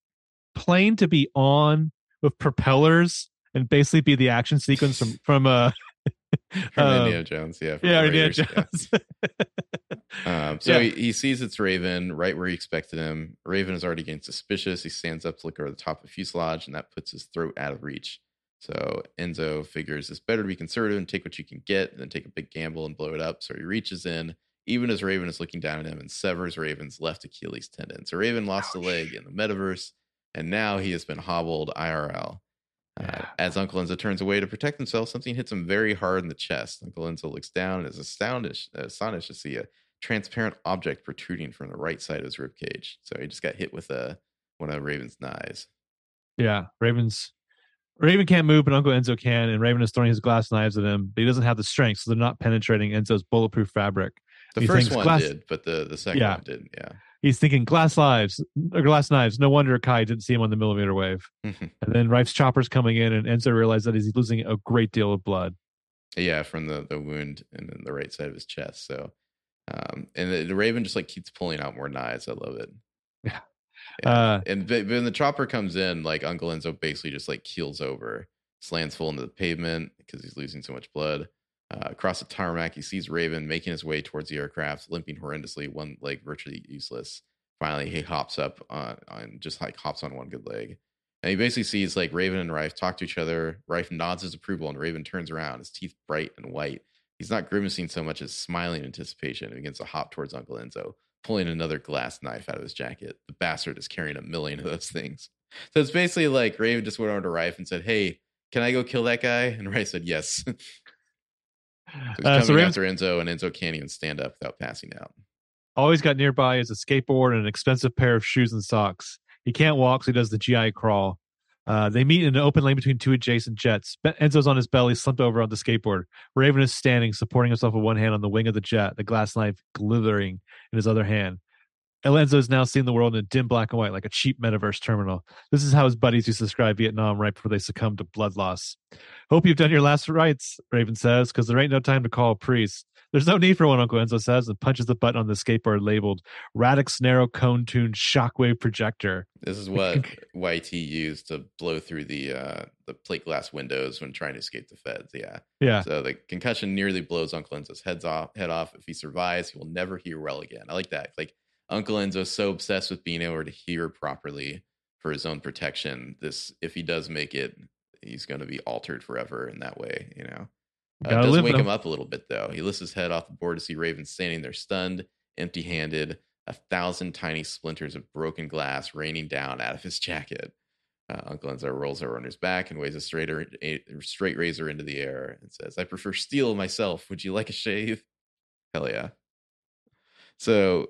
[0.58, 1.92] plane to be on
[2.22, 5.72] with propellers and basically be the action sequence from from uh
[6.74, 8.46] from um, Indiana Jones, yeah, from yeah, Indiana Raiders, yeah.
[8.64, 8.90] Jones.
[10.26, 10.80] Um, so Yeah.
[10.80, 13.38] he, he sees it's Raven right where he expected him.
[13.46, 14.82] Raven is already getting suspicious.
[14.84, 17.26] He stands up to look over the top of the fuselage, and that puts his
[17.26, 18.20] throat out of reach.
[18.60, 22.10] So Enzo figures it's better to be conservative and take what you can get than
[22.10, 23.44] take a big gamble and blow it up.
[23.44, 24.36] So he reaches in,
[24.66, 28.06] even as Raven is looking down at him, and severs Raven's left Achilles tendon.
[28.06, 29.92] So Raven lost a leg in the metaverse,
[30.38, 32.40] and now he has been hobbled IRL.
[33.00, 33.26] Uh, Yeah.
[33.40, 36.34] as Uncle Enzo turns away to protect himself, something hits him very hard in the
[36.36, 36.82] chest.
[36.84, 39.66] Uncle Enzo looks down and is astounded, astonished to see a
[40.02, 42.96] transparent object protruding from the right side of his ribcage.
[43.04, 44.18] So he just got hit with a
[44.60, 45.68] one of Raven's knives.
[46.38, 47.34] yeah, Raven's
[48.00, 50.84] Raven can't move, but Uncle Enzo can, and Raven is throwing his glass knives at
[50.84, 54.14] him, but he doesn't have the strength, so they're not penetrating Enzo's bulletproof fabric.
[54.54, 56.36] The He first one glass- did, but the, the second Yeah.
[56.36, 56.70] one didn't.
[56.78, 56.92] Yeah.
[57.22, 58.44] He's thinking glass lives
[58.74, 59.40] or glass knives.
[59.40, 61.26] No wonder Kai didn't see him on the millimeter wave.
[61.46, 61.72] Mhm.
[61.82, 65.12] And then Rife's chopper's coming in, and Enzo realizes that he's losing a great deal
[65.14, 65.56] of blood.
[66.16, 68.86] yeah, from the, the wound and then the right side of his chest.
[68.88, 69.12] So,
[69.72, 72.28] um, and the, the Raven just like keeps pulling out more knives.
[72.28, 72.70] I love it.
[73.24, 73.40] Yeah.
[74.04, 74.10] Yeah.
[74.10, 78.28] Uh, and when the chopper comes in, like Uncle Enzo basically just like keels over,
[78.60, 81.28] slams full into the pavement because he's losing so much blood.
[81.70, 85.72] Uh, across the tarmac, he sees Raven making his way towards the aircraft, limping horrendously,
[85.72, 87.24] one leg virtually useless.
[87.60, 90.78] Finally, he hops up on, on just like hops on one good leg.
[91.24, 93.60] And he basically sees like Raven and Rife talk to each other.
[93.68, 96.84] Rife nods his approval, and Raven turns around, his teeth bright and white.
[97.18, 100.58] He's not grimacing so much as smiling in anticipation and begins to hop towards Uncle
[100.58, 100.94] Enzo,
[101.24, 103.18] pulling another glass knife out of his jacket.
[103.28, 105.30] The bastard is carrying a million of those things.
[105.74, 108.20] So it's basically like Raven just went over to Rife and said, Hey,
[108.52, 109.46] can I go kill that guy?
[109.46, 110.44] And Rife said, Yes.
[111.94, 115.14] Uh, coming so Raven's after Enzo, and Enzo can't even stand up without passing out.
[115.76, 119.20] all he's got nearby is a skateboard and an expensive pair of shoes and socks.
[119.46, 121.20] He can't walk, so he does the GI crawl.
[121.66, 123.98] Uh, they meet in an open lane between two adjacent jets.
[124.06, 126.04] Enzo's on his belly, slumped over on the skateboard.
[126.34, 129.04] Raven is standing, supporting himself with one hand on the wing of the jet, the
[129.04, 130.40] glass knife glittering
[130.72, 131.40] in his other hand.
[132.06, 134.82] Is now seeing the world in a dim black and white, like a cheap metaverse
[134.82, 135.26] terminal.
[135.52, 138.38] This is how his buddies used to describe Vietnam right before they succumbed to blood
[138.38, 138.78] loss.
[139.30, 142.32] Hope you've done your last rites, Raven says, because there ain't no time to call
[142.32, 142.86] a priest.
[143.12, 145.80] There's no need for one, Uncle Enzo says, and punches the button on the skateboard
[145.82, 146.22] labeled
[146.54, 149.28] Radix Narrow Cone Tuned Shockwave Projector.
[149.42, 154.12] This is what YT used to blow through the uh, the plate glass windows when
[154.12, 155.12] trying to escape the feds.
[155.14, 155.40] Yeah.
[155.60, 155.82] Yeah.
[155.82, 158.76] So the concussion nearly blows Uncle Enzo's heads off head off.
[158.76, 160.66] If he survives, he will never hear well again.
[160.68, 161.12] I like that.
[161.18, 161.34] Like
[161.70, 164.64] Uncle Enzo's so obsessed with being able to hear properly
[165.00, 166.16] for his own protection.
[166.22, 167.58] This if he does make it,
[168.02, 170.48] he's gonna be altered forever in that way, you know.
[171.06, 171.68] Uh, it does wake him him.
[171.68, 172.50] up a little bit though.
[172.52, 175.06] He lifts his head off the board to see Raven standing there stunned,
[175.38, 180.54] empty handed, a thousand tiny splinters of broken glass raining down out of his jacket.
[181.10, 184.70] Uh, Uncle Enzo rolls over on his back and waves a straighter, a straight razor
[184.70, 187.10] into the air and says, I prefer steel myself.
[187.10, 188.04] Would you like a shave?
[188.74, 189.10] Hell yeah.
[190.38, 190.88] So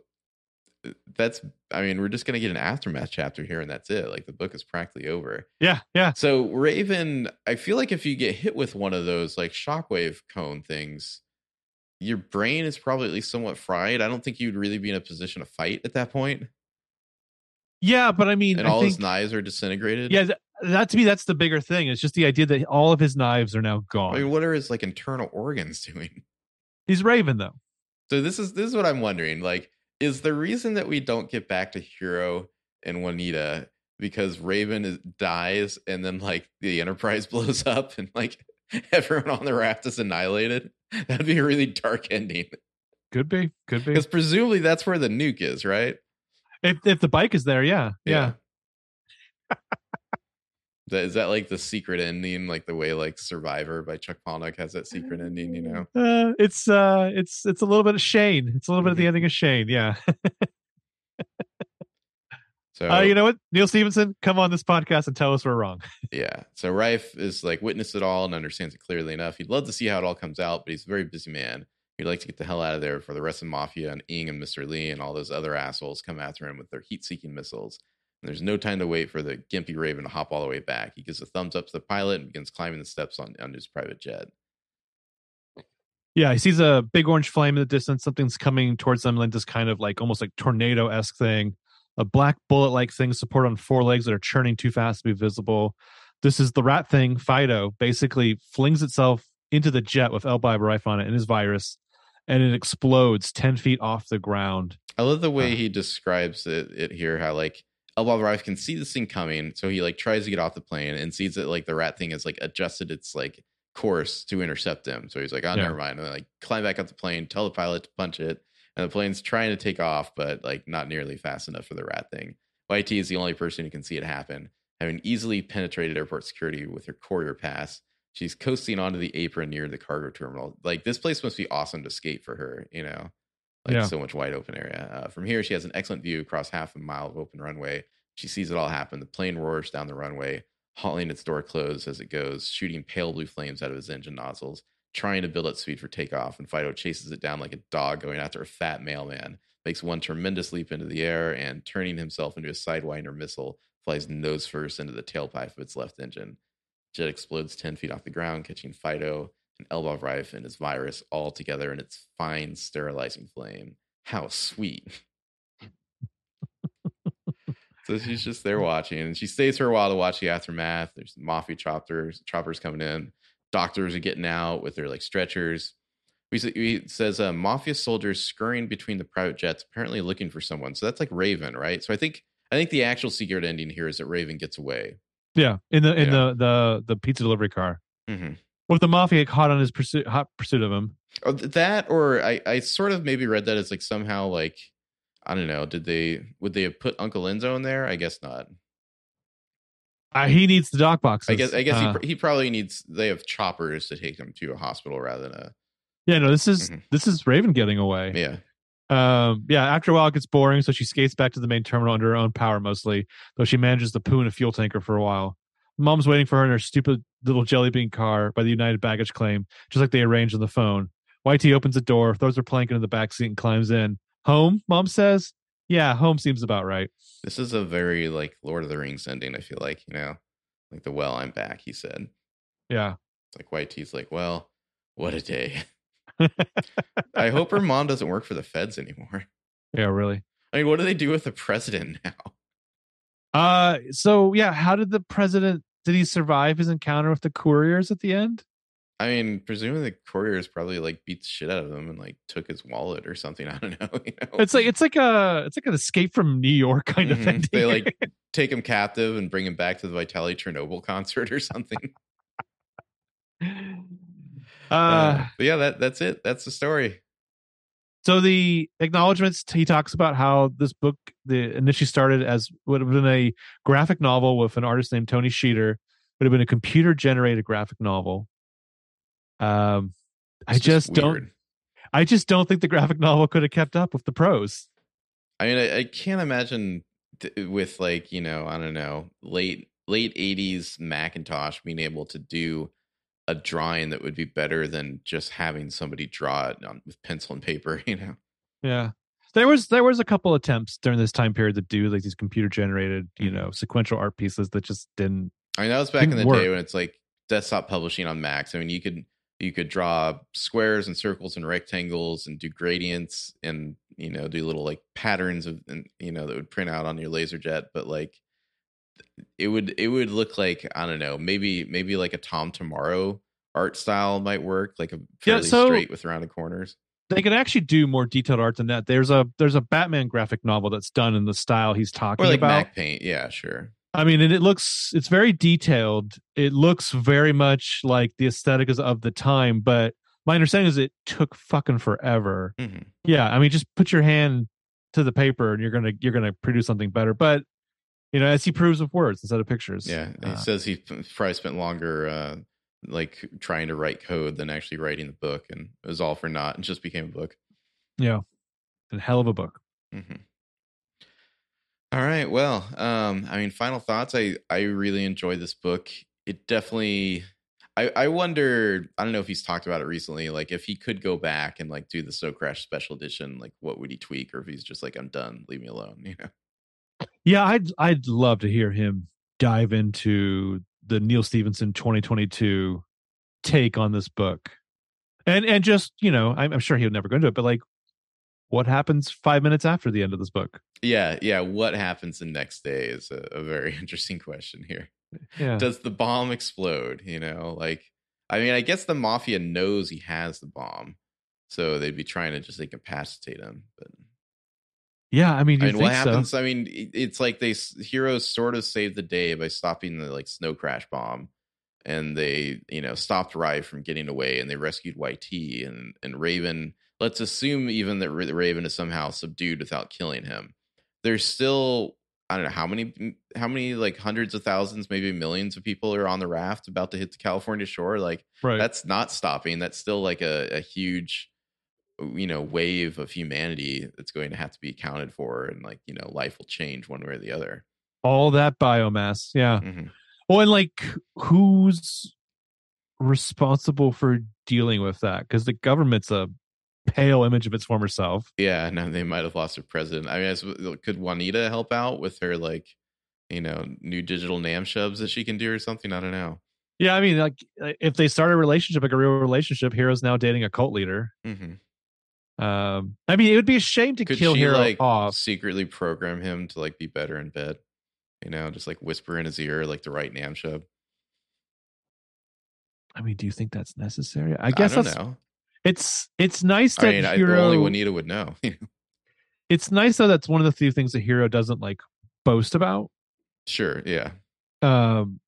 [0.86, 3.90] Uh, that's, I mean, we're just going to get an aftermath chapter here and that's
[3.90, 4.10] it.
[4.10, 5.48] Like the book is practically over.
[5.60, 5.80] Yeah.
[5.94, 6.14] Yeah.
[6.14, 10.22] So Raven, I feel like if you get hit with one of those like shockwave
[10.34, 11.22] cone things,
[12.00, 14.02] your brain is probably at least somewhat fried.
[14.02, 16.44] I don't think you'd really be in a position to fight at that point.
[17.82, 18.12] Yeah.
[18.12, 20.12] But I mean, And I all think, his knives are disintegrated.
[20.12, 21.88] yeah, th- that to me, that's the bigger thing.
[21.88, 24.16] It's just the idea that all of his knives are now gone.
[24.16, 26.24] I mean, what are his like internal organs doing?
[26.88, 27.54] He's Raven, though.
[28.10, 29.42] So this is this is what I'm wondering.
[29.42, 29.70] Like,
[30.00, 32.50] is the reason that we don't get back to Hiro
[32.84, 33.70] and Juanita
[34.00, 38.38] because Raven is, dies and then like the Enterprise blows up and like
[38.92, 40.72] everyone on the raft is annihilated?
[41.08, 42.46] That'd be a really dark ending.
[43.12, 43.52] Could be.
[43.68, 43.92] Could be.
[43.92, 45.98] Because presumably that's where the nuke is, right?
[46.64, 47.92] If, if the bike is there, yeah.
[48.06, 48.34] Yeah.
[50.90, 54.56] That, is that like the secret ending, like the way like Survivor by Chuck Palahniuk
[54.58, 55.54] has that secret ending?
[55.56, 58.54] You know, Uh, it's uh it's it's a little bit of Shane.
[58.56, 59.08] It's a little bit of the Mhm.
[59.08, 59.96] ending of Shane, yeah.
[62.74, 63.38] so Uh, you know what?
[63.52, 65.82] Neal Stephenson, come on this podcast and tell us we're wrong.
[66.12, 66.44] Yeah.
[66.56, 69.38] So Rife is like witnessed it all and understands it clearly enough.
[69.38, 71.66] He'd love to see how it all comes out, but he's a very busy man.
[71.98, 74.04] He'd like to get the hell out of there before the rest of mafia and
[74.08, 74.68] Ng and Mr.
[74.68, 77.80] Lee and all those other assholes come after him with their heat seeking missiles.
[78.28, 80.60] And there's no time to wait for the gimpy Raven to hop all the way
[80.60, 80.92] back.
[80.98, 83.54] He gives a thumbs up to the pilot and begins climbing the steps on, on
[83.54, 84.28] his private jet.
[86.14, 88.04] Yeah, he sees a big orange flame in the distance.
[88.04, 91.56] Something's coming towards them, like this kind of like almost like tornado esque thing.
[91.96, 95.08] A black bullet like thing supported on four legs that are churning too fast to
[95.08, 95.74] be visible.
[96.22, 99.24] This is the rat thing, Fido, basically flings itself
[99.54, 100.40] into the jet with L.
[100.40, 101.78] Rife on it and his virus,
[102.28, 104.78] and it explodes 10 feet off the ground.
[104.98, 107.64] I love the way uh, he describes it, it here, how like
[107.98, 108.20] L.
[108.20, 109.54] Rife can see this thing coming.
[109.56, 111.98] So he like tries to get off the plane and sees that like the rat
[111.98, 113.44] thing has like adjusted its like
[113.74, 115.10] course to intercept him.
[115.10, 115.64] So he's like, oh, yeah.
[115.64, 115.98] never mind.
[115.98, 118.44] And then, like climb back up the plane, tell the pilot to punch it.
[118.76, 121.86] And the plane's trying to take off, but like not nearly fast enough for the
[121.86, 122.36] rat thing.
[122.70, 124.50] YT is the only person who can see it happen.
[124.80, 127.82] Having easily penetrated airport security with her courier pass,
[128.14, 130.58] she's coasting onto the apron near the cargo terminal.
[130.64, 133.10] Like this place must be awesome to skate for her, you know?
[133.68, 133.86] Like yeah.
[133.86, 134.90] so much wide open area.
[134.92, 137.84] Uh, from here, she has an excellent view across half a mile of open runway.
[138.16, 139.00] She sees it all happen.
[139.00, 140.44] The plane roars down the runway
[140.78, 144.14] hauling its door closed as it goes, shooting pale blue flames out of its engine
[144.14, 144.62] nozzles,
[144.94, 146.38] trying to build up speed for takeoff.
[146.38, 150.00] And Fido chases it down like a dog going after a fat mailman, makes one
[150.00, 154.80] tremendous leap into the air, and turning himself into a sidewinder missile, flies nose first
[154.80, 156.38] into the tailpipe of its left engine.
[156.94, 159.84] Jet explodes 10 feet off the ground, catching Fido and L.
[159.84, 163.76] Bob Rife and his virus all together in its fine, sterilizing flame.
[164.06, 165.02] How sweet.
[167.86, 170.92] So she's just there watching, and she stays for a while to watch the aftermath.
[170.94, 173.14] There's mafia choppers, choppers coming in,
[173.52, 175.74] doctors are getting out with their like stretchers.
[176.32, 180.76] He says uh, mafia soldiers scurrying between the private jets, apparently looking for someone.
[180.76, 181.82] So that's like Raven, right?
[181.82, 184.98] So I think I think the actual secret ending here is that Raven gets away.
[185.36, 186.12] Yeah, in the in yeah.
[186.12, 187.80] the the the pizza delivery car.
[188.10, 188.34] Mm-hmm.
[188.70, 190.98] With the mafia caught on his pursuit, hot pursuit of him.
[191.24, 194.58] Oh, that, or I I sort of maybe read that as like somehow like
[195.26, 195.66] I don't know.
[195.66, 197.86] Did they would they have put Uncle Enzo in there?
[197.86, 198.48] I guess not.
[200.14, 201.30] Uh, he needs the doc box.
[201.30, 201.54] I guess.
[201.54, 202.84] I guess uh, he he probably needs.
[202.88, 205.52] They have choppers to take him to a hospital rather than a.
[206.06, 206.32] Yeah, no.
[206.32, 206.80] This is mm-hmm.
[206.92, 208.14] this is Raven getting away.
[208.16, 208.38] Yeah.
[208.90, 209.46] Um.
[209.50, 209.66] Yeah.
[209.66, 212.08] After a while, it gets boring, so she skates back to the main terminal under
[212.08, 213.06] her own power, mostly.
[213.36, 215.38] Though she manages to poo in a fuel tanker for a while.
[215.78, 219.14] Mom's waiting for her in her stupid little jelly bean car by the United baggage
[219.14, 220.90] claim, just like they arranged on the phone.
[221.26, 224.00] YT opens the door, throws her plank into the back seat, and climbs in.
[224.26, 225.34] Home, mom says.
[225.70, 226.90] Yeah, home seems about right.
[227.24, 230.16] This is a very like Lord of the Rings ending, I feel like, you know.
[230.72, 232.08] Like the well, I'm back, he said.
[232.70, 232.96] Yeah.
[233.30, 234.50] It's like YT's like, well,
[234.96, 235.64] what a day.
[237.16, 239.26] I hope her mom doesn't work for the feds anymore.
[239.74, 240.24] Yeah, really.
[240.54, 242.12] I mean, what do they do with the president now?
[243.34, 247.92] Uh so yeah, how did the president did he survive his encounter with the couriers
[247.92, 248.44] at the end?
[249.00, 252.18] I mean, presumably the couriers probably like beat the shit out of him and like
[252.28, 253.48] took his wallet or something.
[253.48, 253.88] I don't know.
[254.06, 254.40] You know?
[254.40, 257.40] It's like it's like a it's like an escape from New York kind of mm-hmm.
[257.40, 257.44] thing.
[257.54, 257.98] They like
[258.34, 261.94] take him captive and bring him back to the Vitaly Chernobyl concert or something.
[264.70, 266.22] Uh, uh yeah, that that's it.
[266.22, 267.00] That's the story.
[268.08, 270.96] So the acknowledgments he talks about how this book
[271.26, 273.34] the initially started as would have been a
[273.66, 275.76] graphic novel with an artist named Tony Sheeter,
[276.18, 278.30] would have been a computer generated graphic novel
[279.42, 279.94] um,
[280.48, 281.32] I just, just don't.
[281.92, 284.70] I just don't think the graphic novel could have kept up with the prose.
[285.38, 286.86] I mean, I, I can't imagine
[287.20, 292.20] th- with like you know, I don't know, late late '80s Macintosh being able to
[292.20, 292.72] do
[293.28, 297.34] a drawing that would be better than just having somebody draw it on, with pencil
[297.34, 297.82] and paper.
[297.88, 298.16] You know.
[298.64, 298.92] Yeah.
[299.34, 302.16] There was there was a couple attempts during this time period to do like these
[302.16, 303.36] computer generated, you mm-hmm.
[303.36, 305.32] know, sequential art pieces that just didn't.
[305.58, 306.40] I mean, that was back in the work.
[306.40, 307.00] day when it's like
[307.30, 308.56] desktop publishing on Macs.
[308.56, 309.06] I mean, you could
[309.40, 314.46] you could draw squares and circles and rectangles and do gradients and you know do
[314.46, 317.66] little like patterns of and you know that would print out on your laser jet
[317.74, 318.20] but like
[319.38, 323.20] it would it would look like i don't know maybe maybe like a tom tomorrow
[323.56, 326.76] art style might work like a fairly yeah, so straight with rounded corners
[327.10, 330.44] they can actually do more detailed art than that there's a there's a batman graphic
[330.44, 333.72] novel that's done in the style he's talking or like about Mac paint yeah sure
[333.94, 336.18] I mean, and it looks it's very detailed.
[336.36, 339.96] It looks very much like the aesthetic is of the time, but
[340.28, 342.54] my understanding is it took fucking forever.
[342.60, 342.84] Mm-hmm.
[343.06, 344.50] Yeah, I mean, just put your hand
[344.94, 347.14] to the paper and you're gonna you're gonna produce something better.
[347.14, 347.44] But
[348.12, 349.88] you know, as he proves with words instead of pictures.
[349.88, 350.78] Yeah, he uh, says he
[351.16, 352.36] probably spent longer uh,
[352.88, 356.30] like trying to write code than actually writing the book, and it was all for
[356.30, 357.36] naught, and just became a book.
[357.98, 358.22] Yeah,
[358.92, 359.60] a hell of a book.
[359.94, 360.16] Mm-hmm.
[361.92, 362.30] All right.
[362.30, 364.16] Well, um, I mean, final thoughts.
[364.16, 365.90] I I really enjoyed this book.
[366.26, 367.24] It definitely,
[367.78, 368.90] I, I wonder.
[368.98, 370.30] I don't know if he's talked about it recently.
[370.30, 373.54] Like, if he could go back and like do the Snow Crash special edition, like
[373.62, 374.34] what would he tweak?
[374.34, 376.02] Or if he's just like, I'm done, leave me alone.
[376.06, 376.30] You know?
[377.24, 379.08] Yeah, I'd I'd love to hear him
[379.40, 382.84] dive into the Neal Stephenson 2022
[383.44, 384.52] take on this book,
[385.26, 387.46] and and just you know, I'm, I'm sure he would never go into it, but
[387.46, 387.62] like,
[388.50, 390.62] what happens five minutes after the end of this book?
[390.82, 391.42] Yeah, yeah.
[391.42, 394.90] What happens the next day is a, a very interesting question here.
[395.40, 397.02] Yeah, Does the bomb explode?
[397.06, 397.84] You know, like
[398.30, 400.96] I mean, I guess the mafia knows he has the bomb,
[401.48, 403.64] so they'd be trying to just incapacitate him.
[403.78, 403.88] But
[405.12, 405.34] yeah.
[405.34, 406.10] I mean, I mean, what think so?
[406.10, 406.34] happens?
[406.34, 410.28] I mean, it's like they heroes sort of saved the day by stopping the like
[410.28, 411.30] snow crash bomb,
[411.86, 415.32] and they you know stopped Rife from getting away, and they rescued YT
[415.66, 416.74] and and Raven.
[417.00, 420.56] Let's assume even that Raven is somehow subdued without killing him.
[421.04, 421.96] There's still
[422.30, 425.96] I don't know how many how many like hundreds of thousands, maybe millions of people
[425.96, 428.00] are on the raft about to hit the California shore.
[428.00, 428.58] Like Right.
[428.58, 429.60] that's not stopping.
[429.60, 431.30] That's still like a, a huge
[432.14, 435.80] you know wave of humanity that's going to have to be accounted for and like
[435.88, 437.64] you know life will change one way or the other
[438.04, 439.32] All that biomass.
[439.34, 439.60] Yeah.
[439.64, 439.90] Mhm.
[440.30, 440.84] Well, and like,
[441.16, 442.14] who's
[443.00, 445.22] responsible for dealing with that?
[445.22, 446.28] Because the government's a
[446.86, 448.32] pale image of its former self.
[448.38, 452.18] yeah no they might have lost their president i mean could juanita help out with
[452.22, 452.66] her like
[453.30, 456.40] you know new digital nam shubs that she can do or something i don't know
[456.80, 457.44] Yeah, I mean, like,
[457.82, 461.10] if they start a relationship, like a real relationship, Hiro's now dating a cult leader.
[461.26, 461.56] hmm
[462.40, 465.16] Um, I mean, it would be a shame to could kill she Hiro like off.
[465.16, 467.58] secretly program him to like be better in bed
[468.24, 470.64] you know just like whisper in his ear like the right nam shub
[472.96, 474.36] I mean, do you think that's necessary?
[474.40, 475.18] I guess i don't that's know
[475.64, 477.40] it's it's nice i that mean I, Hiro.
[477.44, 478.36] only juanita would know
[479.50, 480.08] it's nice though.
[480.08, 481.82] That's one of the few things that Hiro doesn't like
[482.26, 482.90] boast about.
[483.48, 484.12] sure yeah
[484.62, 485.20] Um,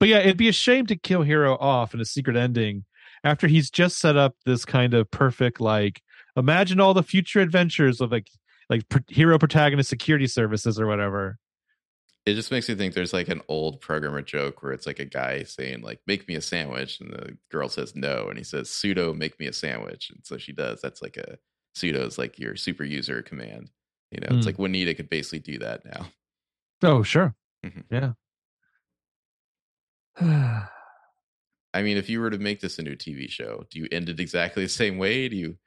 [0.00, 2.84] but yeah, it'd be a shame to kill Hiro off in a secret ending
[3.22, 6.02] after he's just set up this kind of perfect like
[6.36, 8.28] imagine all the future adventures of like
[8.70, 11.38] like Hiro Protagonist security services or whatever.
[12.26, 15.04] It just makes me think there's like an old programmer joke where it's like a
[15.04, 18.68] guy saying like "make me a sandwich" and the girl says no, and he says
[18.70, 20.80] "sudo make me a sandwich," and so she does.
[20.80, 21.38] That's like a
[21.76, 23.70] sudo is like your super user command.
[24.10, 24.48] You know, it's Hmm.
[24.48, 26.06] like Juanita could basically do that now.
[26.82, 27.84] Oh sure, Mhm.
[27.90, 28.12] yeah.
[31.74, 34.08] I mean, if you were to make this a new TV show, do you end
[34.08, 35.28] it exactly the same way?
[35.28, 35.58] Do you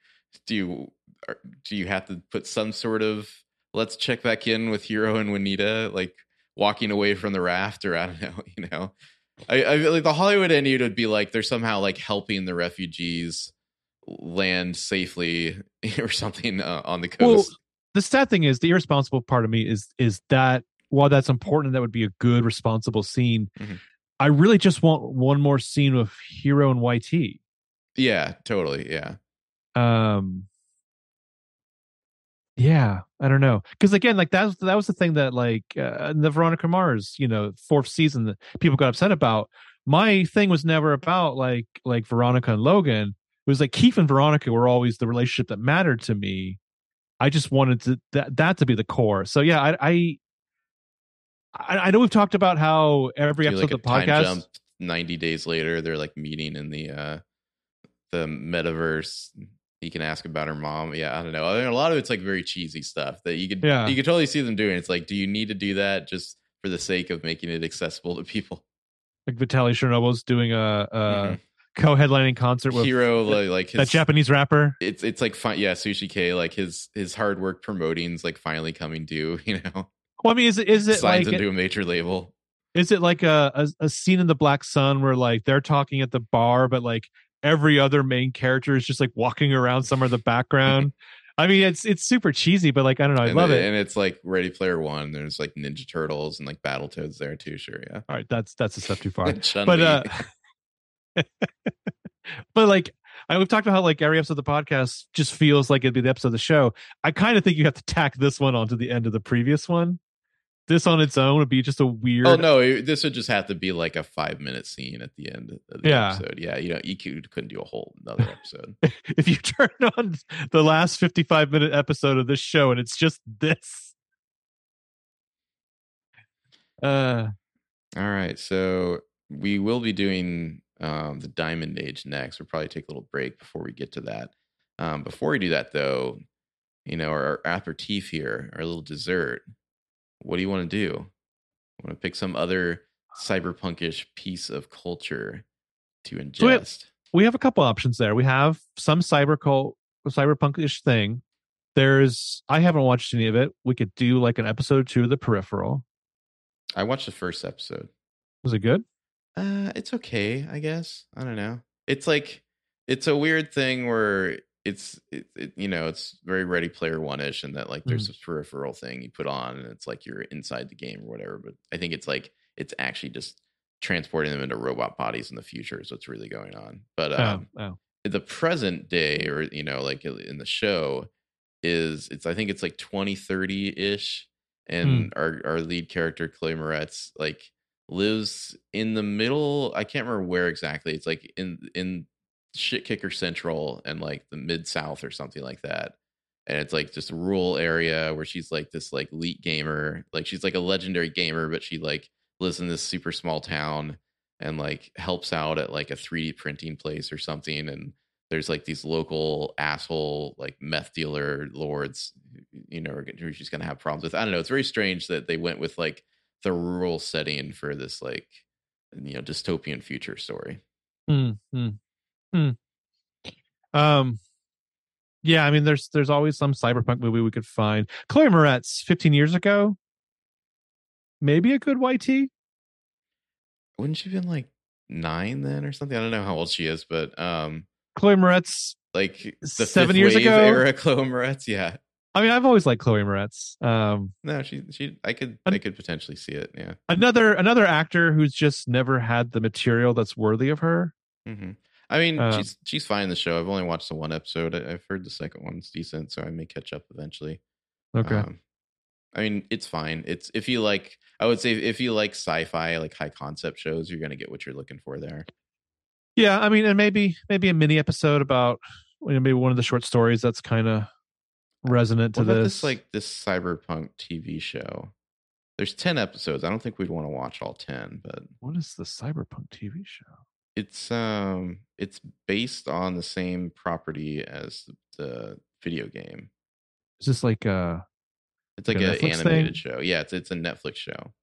[0.45, 0.91] do you
[1.67, 3.29] do you have to put some sort of
[3.73, 6.13] let's check back in with Hiro and Juanita, like
[6.55, 8.91] walking away from the raft, or I don't know, you know?
[9.47, 13.51] I, I like the Hollywood ending would be like they're somehow like helping the refugees
[14.07, 15.61] land safely
[15.99, 17.49] or something uh, on the coast.
[17.49, 17.57] well,
[17.93, 21.73] the sad thing is the irresponsible part of me is is that while that's important,
[21.73, 23.49] that would be a good responsible scene.
[23.59, 23.79] Mhm.
[24.19, 27.39] I really just want one more scene with Hiro and YT.
[27.95, 28.91] yeah, totally.
[28.91, 29.15] Yeah,
[29.77, 30.43] um
[32.55, 35.63] yeah i don't know because again like that was that was the thing that like
[35.77, 39.49] uh, in the veronica mars you know fourth season that people got upset about
[39.85, 43.09] my thing was never about like like veronica and logan
[43.45, 46.57] it was like keith and veronica were always the relationship that mattered to me
[47.19, 50.17] i just wanted to that that to be the core so yeah i i
[51.53, 54.45] i, know we've talked about how every Do, episode like of the podcast jump.
[54.79, 57.19] Ninety days later, they're like meeting in the uh
[58.11, 59.29] the metaverse.
[59.81, 60.95] He can ask about her mom.
[60.95, 61.45] Yeah, I don't know.
[61.45, 63.87] I mean, a lot of it's like very cheesy stuff that you could Yeah.
[63.87, 64.75] you could totally see them doing.
[64.77, 67.63] It's like, do you need to do that just for the sake of making it
[67.63, 68.63] accessible to people?
[69.27, 71.39] like Vitaly Chernobyl's doing a, a Mhm.
[71.75, 74.75] co-headlining concert with Hero like, like his that Japanese rapper.
[74.79, 78.71] it's it's like fun yeah sushi k like his his hard work promoting's like finally
[78.71, 79.89] coming due you know
[80.23, 82.33] Well, I mean, is it is it signs like into a major label
[82.73, 85.99] is it like a, a a scene in the Black Sun where like they're talking
[86.01, 87.09] at the bar, but like
[87.43, 90.93] every other main character is just like walking around somewhere in the background?
[91.39, 93.61] I mean, it's it's super cheesy, but like I don't know, I and, love it-
[93.63, 93.67] it.
[93.67, 97.57] and it's like ready player one there's like ninja turtles and like battletoads there too
[97.59, 99.33] sure yeah All right, that's that's a step too far.
[99.65, 100.03] But uh
[102.55, 102.89] but like
[103.29, 105.93] I we've talked about how like every episode of the podcast just feels like it'd
[105.93, 106.73] be the episode of the show.
[107.03, 109.19] I kind of think you have to tack this one onto the end of the
[109.19, 109.99] previous one.
[110.67, 112.27] This on its own would be just a weird.
[112.27, 115.11] oh no it- this would just have to be like a five minute scene at
[115.15, 116.09] the end of the Yeah.
[116.13, 118.75] episode yeah you know eq couldn't do a whole another episode
[119.17, 120.15] If you turn on
[120.51, 123.93] the last fifty-five minute episode of this show and it's just this.
[126.83, 127.27] Uh,
[127.95, 128.99] all right so
[129.29, 133.39] we will be doing um the diamond age next we'll probably take a little break
[133.39, 134.29] before we get to that
[134.77, 136.19] um before we do that though
[136.85, 139.41] you know our, our aperitif here our little dessert
[140.19, 140.93] what do you want to do
[141.79, 142.81] I want to pick some other
[143.21, 145.45] cyberpunkish piece of culture
[146.05, 146.37] to ingest.
[146.37, 146.69] So we have-
[147.13, 148.13] we have a couple options there.
[148.15, 151.21] We have some cyber cult, cyberpunk-ish thing.
[151.75, 153.51] There's I haven't watched any of it.
[153.63, 155.85] We could do like an episode two of the Peripheral.
[156.75, 157.89] I watched the first episode.
[158.43, 158.83] Was it good?
[159.35, 161.05] Uh, it's okay, I guess.
[161.15, 161.61] I don't know.
[161.87, 162.43] It's like
[162.87, 167.21] it's a weird thing where it's it, it you know it's very Ready Player One
[167.21, 170.21] ish, and that like there's this peripheral thing you put on, and it's like you're
[170.21, 171.41] inside the game or whatever.
[171.41, 173.41] But I think it's like it's actually just
[173.81, 176.81] transporting them into robot bodies in the future is what's really going on.
[176.97, 177.77] But um, oh, oh.
[178.03, 181.05] the present day, or you know, like in the show,
[181.63, 184.27] is it's I think it's like 2030 ish,
[184.67, 187.41] and our our lead character Chloe Moretz like
[187.87, 189.71] lives in the middle.
[189.77, 190.93] I can't remember where exactly.
[190.93, 192.05] It's like in in
[192.57, 195.93] shit kicker central and like the mid south or something like that.
[196.47, 200.25] And it's like just a rural area where she's like this like elite gamer, like
[200.25, 203.97] she's like a legendary gamer, but she like lives in this super small town
[204.39, 207.67] and like helps out at like a 3D printing place or something.
[207.67, 207.93] And
[208.29, 212.13] there's like these local asshole like meth dealer lords,
[212.69, 214.15] you know, who she's gonna have problems with.
[214.15, 214.39] I don't know.
[214.39, 216.03] It's very strange that they went with like
[216.43, 218.27] the rural setting for this like
[218.95, 220.61] you know dystopian future story.
[221.53, 221.69] Hmm,
[222.37, 222.49] hmm.
[223.77, 224.19] Um,
[225.23, 227.89] yeah, I mean, there's there's always some cyberpunk movie we could find.
[228.09, 229.77] Chloe Moretz, 15 years ago,
[231.21, 232.29] maybe a good YT.
[233.77, 234.47] Wouldn't she have been like
[234.89, 235.97] nine then or something?
[235.97, 237.65] I don't know how old she is, but um,
[237.95, 240.39] Chloe Moretz, like the Seven years ago?
[240.39, 241.47] era Chloe Moretz.
[241.47, 241.77] Yeah,
[242.15, 243.61] I mean, I've always liked Chloe Moretz.
[243.61, 246.51] Um, no, she she I could An- I could potentially see it.
[246.57, 246.73] Yeah.
[246.89, 250.93] another another actor who's just never had the material that's worthy of her.
[251.25, 251.51] hmm
[251.89, 253.39] I mean, Um, she's she's fine in the show.
[253.39, 254.53] I've only watched the one episode.
[254.55, 257.41] I- I've heard the second one's decent, so I may catch up eventually.
[257.95, 258.15] Okay.
[258.15, 258.39] Um,
[259.15, 260.03] I mean, it's fine.
[260.05, 263.89] It's if you like, I would say if you like sci-fi, like high concept shows,
[263.89, 265.25] you're gonna get what you're looking for there.
[266.17, 268.59] yeah, I mean, and maybe maybe a mini episode about
[269.01, 270.83] you know, maybe one of the short stories that's kind of
[271.63, 272.53] resonant to What about this.
[272.55, 274.91] this like this cyberpunk TV show?
[275.57, 276.43] There's ten episodes.
[276.43, 279.83] I don't think we'd want to watch all ten, but what is the cyberpunk TV
[279.85, 280.05] show?
[280.57, 284.65] It's um it's based on the same property as
[284.97, 286.29] the video game.
[286.99, 287.79] Is this like uh
[288.57, 289.53] It's like Like a an animated thing?
[289.53, 289.79] show.
[289.79, 291.13] Yeah, it's it's a Netflix show.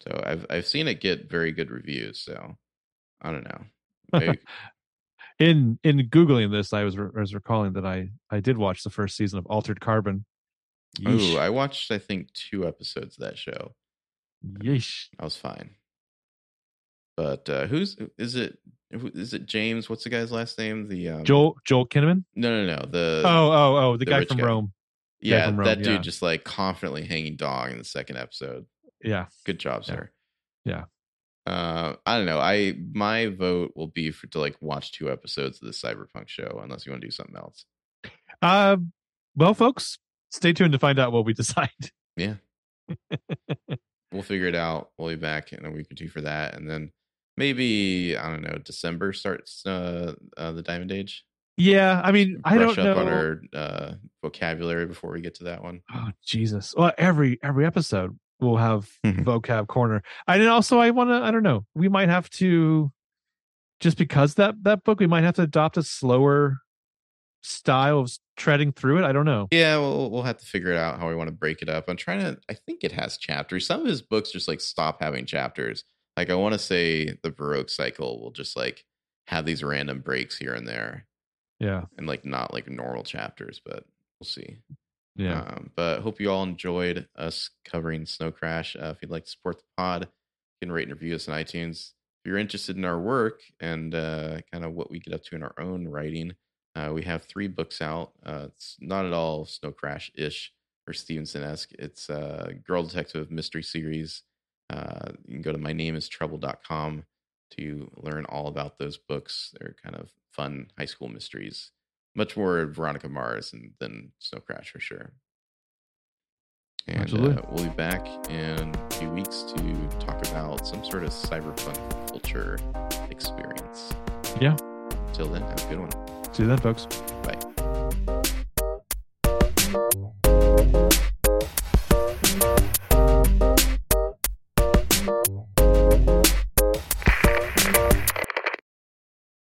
[0.00, 2.20] So I've I've seen it get very good reviews.
[2.20, 2.56] So
[3.20, 3.60] I don't know.
[4.12, 4.38] Maybe-
[5.40, 6.72] in in googling this?
[6.72, 9.46] I was re- I was recalling that I I did watch the first season of
[9.46, 10.24] Altered Carbon.
[11.00, 11.34] Yeesh.
[11.34, 13.74] Ooh, I watched I think two episodes of that show.
[14.62, 15.08] Yeesh.
[15.18, 15.74] I was fine.
[17.18, 18.58] But uh who's is it?
[18.92, 19.90] Is it James?
[19.90, 20.86] What's the guy's last name?
[20.86, 22.22] The um, Joel Joel Kinnaman.
[22.36, 22.86] No, no, no.
[22.88, 24.46] The oh oh oh, the, the guy from guy.
[24.46, 24.72] Rome.
[25.20, 25.98] yeah, from Rome, that dude yeah.
[25.98, 28.66] just like confidently hanging dog in the second episode.
[29.02, 29.26] Yeah.
[29.44, 29.94] Good job, Yeah.
[29.94, 30.10] sir.
[30.64, 30.84] Yeah.
[31.44, 32.38] Uh, I don't know.
[32.38, 36.60] I my vote will be for to like watch two episodes of the Cyberpunk show,
[36.62, 37.64] unless you want to do something else.
[38.40, 38.76] Uh,
[39.34, 39.98] well, folks,
[40.30, 41.70] stay tuned to find out what we decide.
[42.16, 42.34] Yeah,
[44.12, 44.90] we'll figure it out.
[44.96, 46.92] We'll be back in a week or two for that, and then
[47.38, 48.58] maybe I don't know.
[48.58, 51.24] December starts uh, uh the Diamond Age.
[51.56, 53.02] Yeah, I mean, I Brush don't up know.
[53.02, 55.80] on our uh, vocabulary before we get to that one.
[55.92, 56.74] Oh Jesus!
[56.76, 60.02] Well, every every episode we'll have vocab corner.
[60.26, 61.14] And also, I want to.
[61.14, 61.64] I don't know.
[61.74, 62.92] We might have to,
[63.80, 66.58] just because that that book, we might have to adopt a slower
[67.42, 69.04] style of treading through it.
[69.04, 69.48] I don't know.
[69.50, 71.86] Yeah, we'll we'll have to figure it out how we want to break it up.
[71.88, 72.38] I'm trying to.
[72.48, 73.66] I think it has chapters.
[73.66, 75.84] Some of his books just like stop having chapters.
[76.18, 78.84] Like I want to say the Baroque cycle will just like
[79.28, 81.06] have these random breaks here and there,
[81.60, 83.84] Yeah, and like not like normal chapters, but
[84.18, 84.56] we'll see.
[85.14, 85.42] yeah.
[85.42, 88.74] Um, but hope you all enjoyed us covering Snow Crash.
[88.74, 90.08] Uh, if you'd like to support the pod,
[90.60, 91.92] you can rate and review us on iTunes.
[92.24, 95.36] If you're interested in our work and uh, kind of what we get up to
[95.36, 96.32] in our own writing,
[96.74, 98.10] uh, we have three books out.
[98.26, 100.52] Uh, it's not at all Snow Crash ish
[100.88, 101.70] or Stephenson esque.
[101.78, 104.24] It's a Girl Detective mystery series.
[104.70, 107.04] Uh, you can go to mynameistrouble.com
[107.50, 109.54] to learn all about those books.
[109.58, 111.70] They're kind of fun high school mysteries
[112.18, 115.12] much more Veronica Mars than, than Snow Crash for sure.
[116.86, 117.42] And Absolutely.
[117.42, 122.08] uh, we'll be back in a few weeks to talk about some sort of cyberpunk
[122.08, 122.58] culture
[123.10, 123.94] experience.
[124.40, 124.56] Yeah.
[125.12, 126.34] Till then, have a good one.
[126.34, 126.86] See you then, folks.